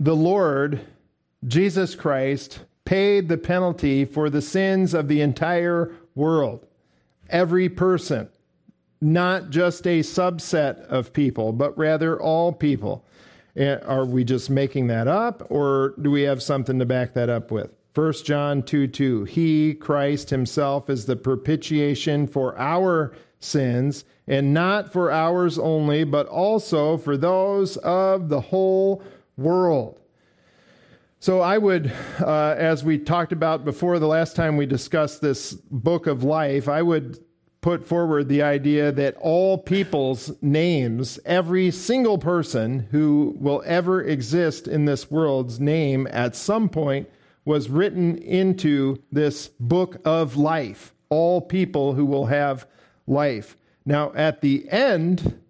[0.00, 0.80] the Lord
[1.46, 6.66] Jesus Christ paid the penalty for the sins of the entire world.
[7.28, 8.30] Every person,
[8.98, 13.04] not just a subset of people, but rather all people.
[13.56, 17.28] Eh, are we just making that up, or do we have something to back that
[17.28, 17.70] up with?
[17.94, 19.24] 1 John 2 2.
[19.24, 26.26] He, Christ Himself, is the propitiation for our sins, and not for ours only, but
[26.26, 29.02] also for those of the whole
[29.36, 30.00] world.
[31.20, 35.52] So, I would, uh, as we talked about before the last time we discussed this
[35.52, 37.18] book of life, I would
[37.60, 44.68] put forward the idea that all people's names, every single person who will ever exist
[44.68, 47.10] in this world's name at some point
[47.44, 50.94] was written into this book of life.
[51.08, 52.64] All people who will have
[53.08, 53.56] life.
[53.84, 55.40] Now, at the end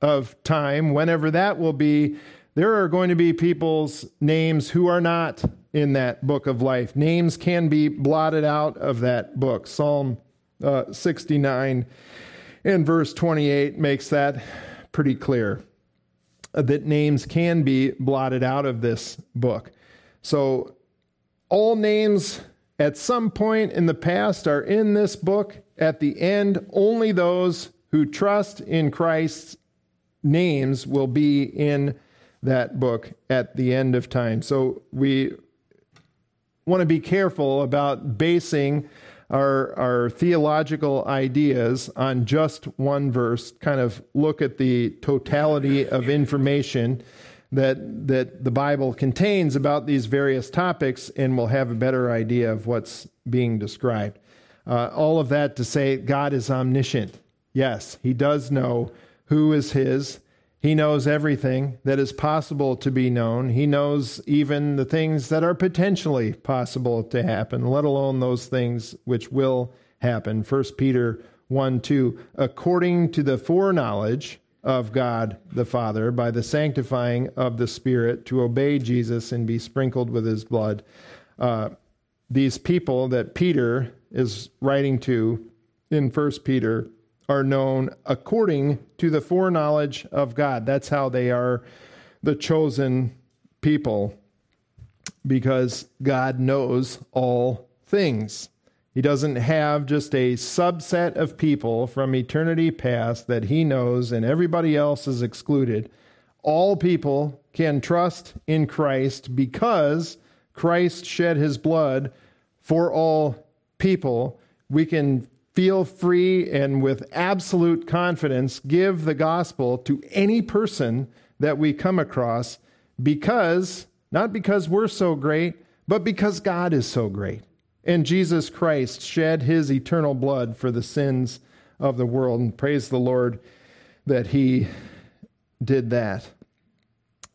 [0.00, 2.16] of time, whenever that will be,
[2.56, 5.44] there are going to be people's names who are not
[5.74, 6.96] in that book of life.
[6.96, 9.66] Names can be blotted out of that book.
[9.66, 10.16] Psalm
[10.64, 11.84] uh, 69
[12.64, 14.42] and verse 28 makes that
[14.90, 15.62] pretty clear
[16.54, 19.70] uh, that names can be blotted out of this book.
[20.22, 20.76] So,
[21.50, 22.40] all names
[22.78, 25.58] at some point in the past are in this book.
[25.76, 29.58] At the end, only those who trust in Christ's
[30.22, 31.94] names will be in
[32.42, 34.42] that book at the end of time.
[34.42, 35.34] So we
[36.66, 38.88] want to be careful about basing
[39.30, 46.08] our, our theological ideas on just one verse, kind of look at the totality of
[46.08, 47.02] information
[47.52, 52.52] that, that the Bible contains about these various topics, and we'll have a better idea
[52.52, 54.18] of what's being described.
[54.66, 57.18] Uh, all of that to say God is omniscient.
[57.52, 58.92] Yes, He does know
[59.26, 60.20] who is His
[60.66, 63.50] he knows everything that is possible to be known.
[63.50, 68.96] He knows even the things that are potentially possible to happen, let alone those things
[69.04, 70.42] which will happen.
[70.42, 72.18] 1 Peter 1 2.
[72.34, 78.42] According to the foreknowledge of God the Father by the sanctifying of the Spirit to
[78.42, 80.82] obey Jesus and be sprinkled with his blood.
[81.38, 81.68] Uh,
[82.28, 85.48] these people that Peter is writing to
[85.92, 86.90] in First Peter
[87.28, 90.66] are known according to the foreknowledge of God.
[90.66, 91.62] That's how they are
[92.22, 93.16] the chosen
[93.60, 94.16] people
[95.26, 98.48] because God knows all things.
[98.94, 104.24] He doesn't have just a subset of people from eternity past that he knows and
[104.24, 105.90] everybody else is excluded.
[106.42, 110.16] All people can trust in Christ because
[110.54, 112.12] Christ shed his blood
[112.62, 113.46] for all
[113.78, 114.40] people.
[114.70, 121.08] We can feel free and with absolute confidence give the gospel to any person
[121.40, 122.58] that we come across
[123.02, 125.54] because, not because we're so great,
[125.88, 127.42] but because God is so great.
[127.84, 131.40] And Jesus Christ shed his eternal blood for the sins
[131.80, 132.40] of the world.
[132.40, 133.38] And praise the Lord
[134.04, 134.68] that he
[135.64, 136.28] did that.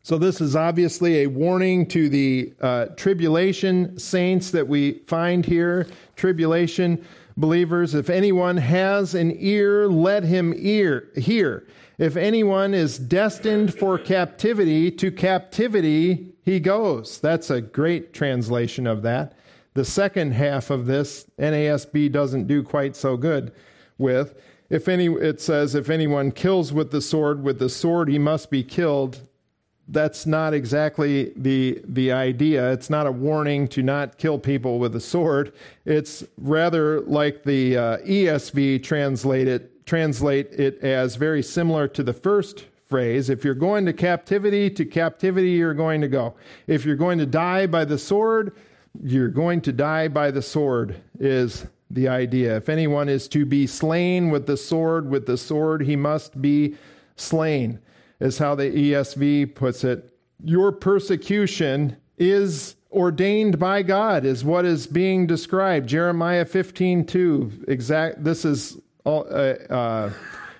[0.04, 5.86] So, this is obviously a warning to the uh, tribulation saints that we find here.
[6.16, 7.04] Tribulation
[7.36, 11.66] believers, if anyone has an ear, let him ear, hear.
[11.98, 17.20] If anyone is destined for captivity, to captivity he goes.
[17.20, 19.34] That's a great translation of that.
[19.74, 23.52] The second half of this, NASB doesn't do quite so good
[23.96, 24.34] with.
[24.68, 28.50] If any, it says, if anyone kills with the sword, with the sword he must
[28.50, 29.20] be killed.
[29.92, 32.72] That's not exactly the the idea.
[32.72, 35.52] It's not a warning to not kill people with a sword.
[35.84, 42.14] It's rather like the uh, ESV translate it, translate it as very similar to the
[42.14, 43.28] first phrase.
[43.28, 46.36] If you're going to captivity, to captivity you're going to go.
[46.66, 48.56] If you're going to die by the sword,
[49.02, 52.56] you're going to die by the sword, is the idea.
[52.56, 56.76] If anyone is to be slain with the sword, with the sword he must be
[57.16, 57.78] slain,
[58.22, 60.16] is how the ESV puts it.
[60.44, 65.88] Your persecution is ordained by God, is what is being described.
[65.88, 67.64] Jeremiah 15 2.
[67.66, 70.12] Exact, this is all, uh, uh,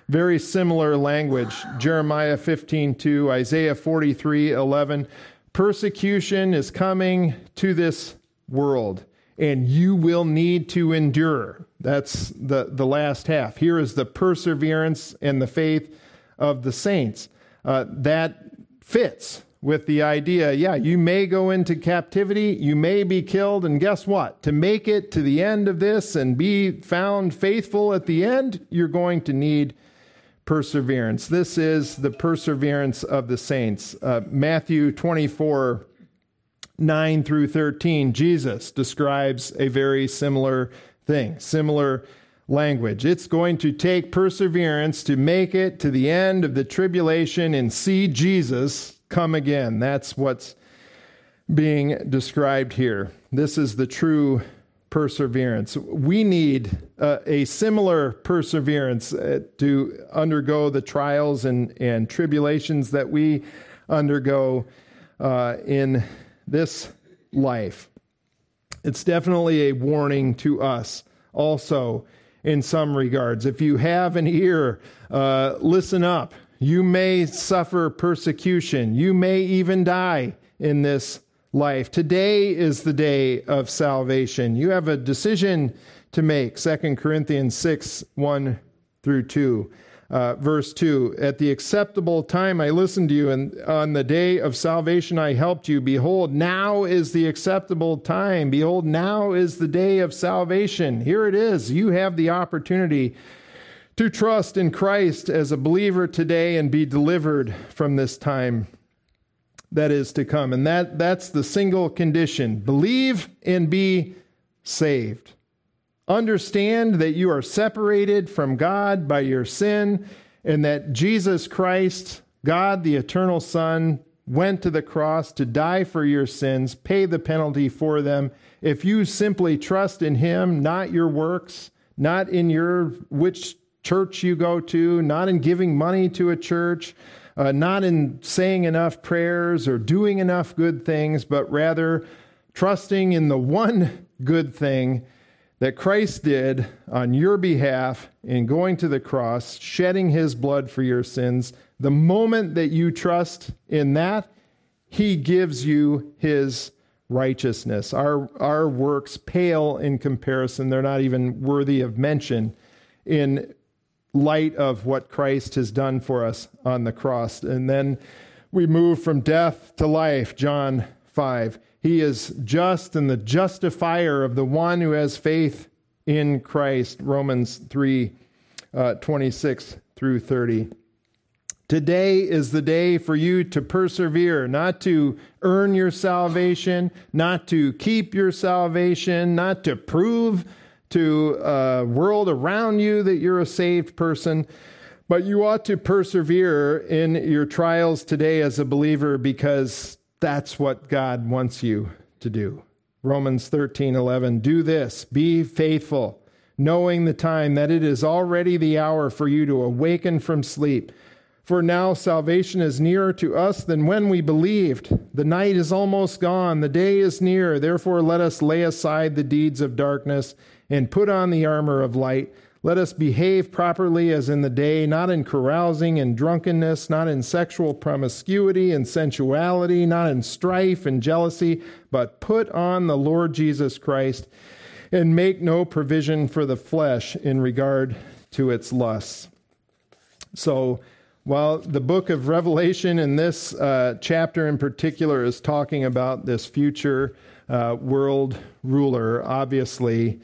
[0.09, 1.55] very similar language.
[1.77, 5.07] Jeremiah 15 2, Isaiah 43 11.
[5.53, 8.15] Persecution is coming to this
[8.49, 9.05] world,
[9.37, 11.65] and you will need to endure.
[11.79, 13.55] That's the, the last half.
[13.55, 15.97] Here is the perseverance and the faith
[16.37, 17.29] of the saints.
[17.65, 18.43] Uh, that
[18.81, 23.79] fits with the idea yeah, you may go into captivity, you may be killed, and
[23.79, 24.43] guess what?
[24.43, 28.65] To make it to the end of this and be found faithful at the end,
[28.69, 29.73] you're going to need
[30.43, 31.27] perseverance.
[31.27, 33.95] This is the perseverance of the saints.
[34.01, 35.87] Uh, Matthew 24
[36.79, 40.71] 9 through 13, Jesus describes a very similar
[41.05, 42.03] thing, similar
[42.47, 43.05] language.
[43.05, 47.71] It's going to take perseverance to make it to the end of the tribulation and
[47.71, 49.79] see Jesus come again.
[49.79, 50.55] That's what's
[51.53, 53.11] being described here.
[53.31, 54.41] This is the true
[54.89, 55.75] perseverance.
[55.77, 63.09] We need uh, a similar perseverance uh, to undergo the trials and, and tribulations that
[63.09, 63.43] we
[63.89, 64.65] undergo
[65.19, 66.03] uh, in
[66.47, 66.91] this
[67.31, 67.89] life.
[68.83, 72.05] It's definitely a warning to us also
[72.43, 73.45] in some regards.
[73.45, 76.33] If you have an ear, uh, listen up.
[76.59, 78.95] You may suffer persecution.
[78.95, 81.19] You may even die in this
[81.51, 81.91] life.
[81.91, 84.55] Today is the day of salvation.
[84.55, 85.73] You have a decision
[86.11, 86.57] to make.
[86.57, 88.59] 2 Corinthians 6 1
[89.03, 89.71] through 2.
[90.09, 94.37] Uh, verse 2 At the acceptable time I listened to you, and on the day
[94.37, 95.81] of salvation I helped you.
[95.81, 98.49] Behold, now is the acceptable time.
[98.49, 101.01] Behold, now is the day of salvation.
[101.01, 101.71] Here it is.
[101.71, 103.15] You have the opportunity
[103.95, 108.67] to trust in Christ as a believer today and be delivered from this time
[109.73, 110.53] that is to come.
[110.53, 114.15] And that, that's the single condition believe and be
[114.63, 115.33] saved.
[116.07, 120.07] Understand that you are separated from God by your sin,
[120.43, 126.03] and that Jesus Christ, God the eternal Son, went to the cross to die for
[126.03, 128.31] your sins, pay the penalty for them.
[128.61, 134.35] If you simply trust in Him, not your works, not in your which church you
[134.35, 136.95] go to, not in giving money to a church,
[137.35, 142.05] uh, not in saying enough prayers or doing enough good things, but rather
[142.53, 145.05] trusting in the one good thing
[145.63, 150.83] that Christ did on your behalf in going to the cross, shedding his blood for
[150.83, 154.29] your sins, the moment that you trust in that,
[154.89, 156.73] he gives you his
[157.07, 157.93] righteousness.
[157.93, 160.69] Our, our works pale in comparison.
[160.69, 162.53] They're not even worthy of mention
[163.05, 163.55] in
[164.11, 167.41] light of what Christ has done for us on the cross.
[167.41, 167.97] And then
[168.51, 170.83] we move from death to life, John
[171.13, 171.57] 5.
[171.83, 175.67] He is just and the justifier of the one who has faith
[176.05, 178.09] in Christ, Romans 3
[178.73, 180.69] uh, 26 through 30.
[181.67, 187.73] Today is the day for you to persevere, not to earn your salvation, not to
[187.73, 190.45] keep your salvation, not to prove
[190.91, 194.47] to a world around you that you're a saved person,
[195.09, 200.87] but you ought to persevere in your trials today as a believer because that's what
[200.87, 201.89] God wants you
[202.21, 202.63] to do.
[203.01, 206.21] Romans 13:11 Do this, be faithful,
[206.57, 210.93] knowing the time that it is already the hour for you to awaken from sleep.
[211.43, 214.97] For now salvation is nearer to us than when we believed.
[215.13, 217.59] The night is almost gone, the day is near.
[217.59, 220.35] Therefore, let us lay aside the deeds of darkness
[220.69, 222.33] and put on the armor of light.
[222.65, 227.21] Let us behave properly as in the day, not in carousing and drunkenness, not in
[227.21, 231.61] sexual promiscuity and sensuality, not in strife and jealousy,
[231.91, 234.29] but put on the Lord Jesus Christ
[234.93, 237.97] and make no provision for the flesh in regard
[238.31, 239.27] to its lusts.
[240.33, 240.79] So,
[241.25, 246.45] while the book of Revelation in this uh, chapter in particular is talking about this
[246.45, 247.15] future
[247.49, 250.21] uh, world ruler, obviously,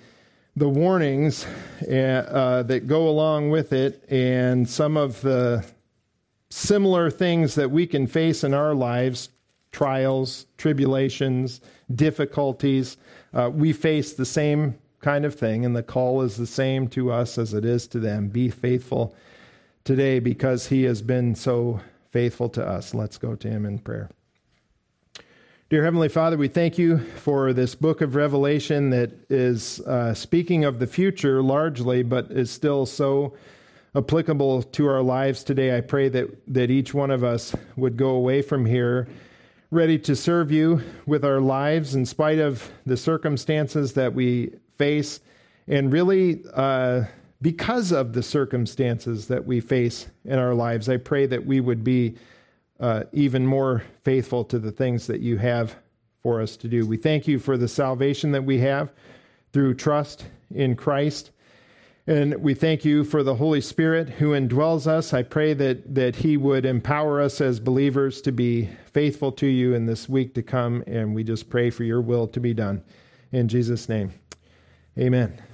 [0.56, 1.45] the warnings
[1.84, 5.66] uh, that go along with it and some of the
[6.50, 9.30] similar things that we can face in our lives
[9.72, 11.62] trials, tribulations,
[11.93, 12.97] difficulties.
[13.34, 17.12] Uh, we face the same kind of thing, and the call is the same to
[17.12, 18.28] us as it is to them.
[18.30, 19.16] Be faithful
[19.84, 21.80] today because he has been so
[22.12, 22.93] faithful to us.
[22.93, 24.10] Let's go to him in prayer.
[25.70, 30.65] Dear Heavenly Father, we thank you for this book of Revelation that is uh, speaking
[30.65, 33.36] of the future largely, but is still so
[33.93, 35.78] applicable to our lives today.
[35.78, 39.07] I pray that, that each one of us would go away from here
[39.70, 45.20] ready to serve you with our lives in spite of the circumstances that we face,
[45.67, 47.03] and really uh,
[47.43, 50.89] because of the circumstances that we face in our lives.
[50.89, 52.15] I pray that we would be
[52.80, 55.76] uh, even more faithful to the things that you have
[56.22, 56.86] for us to do.
[56.86, 58.92] We thank you for the salvation that we have
[59.52, 61.32] through trust in Christ.
[62.08, 65.14] And we thank you for the Holy Spirit who indwells us.
[65.14, 69.76] I pray that, that He would empower us as believers to be faithful to you
[69.76, 70.84] in this week to come.
[70.88, 72.84] And we just pray for your will to be done.
[73.32, 74.12] In Jesus' name,
[74.98, 75.49] amen.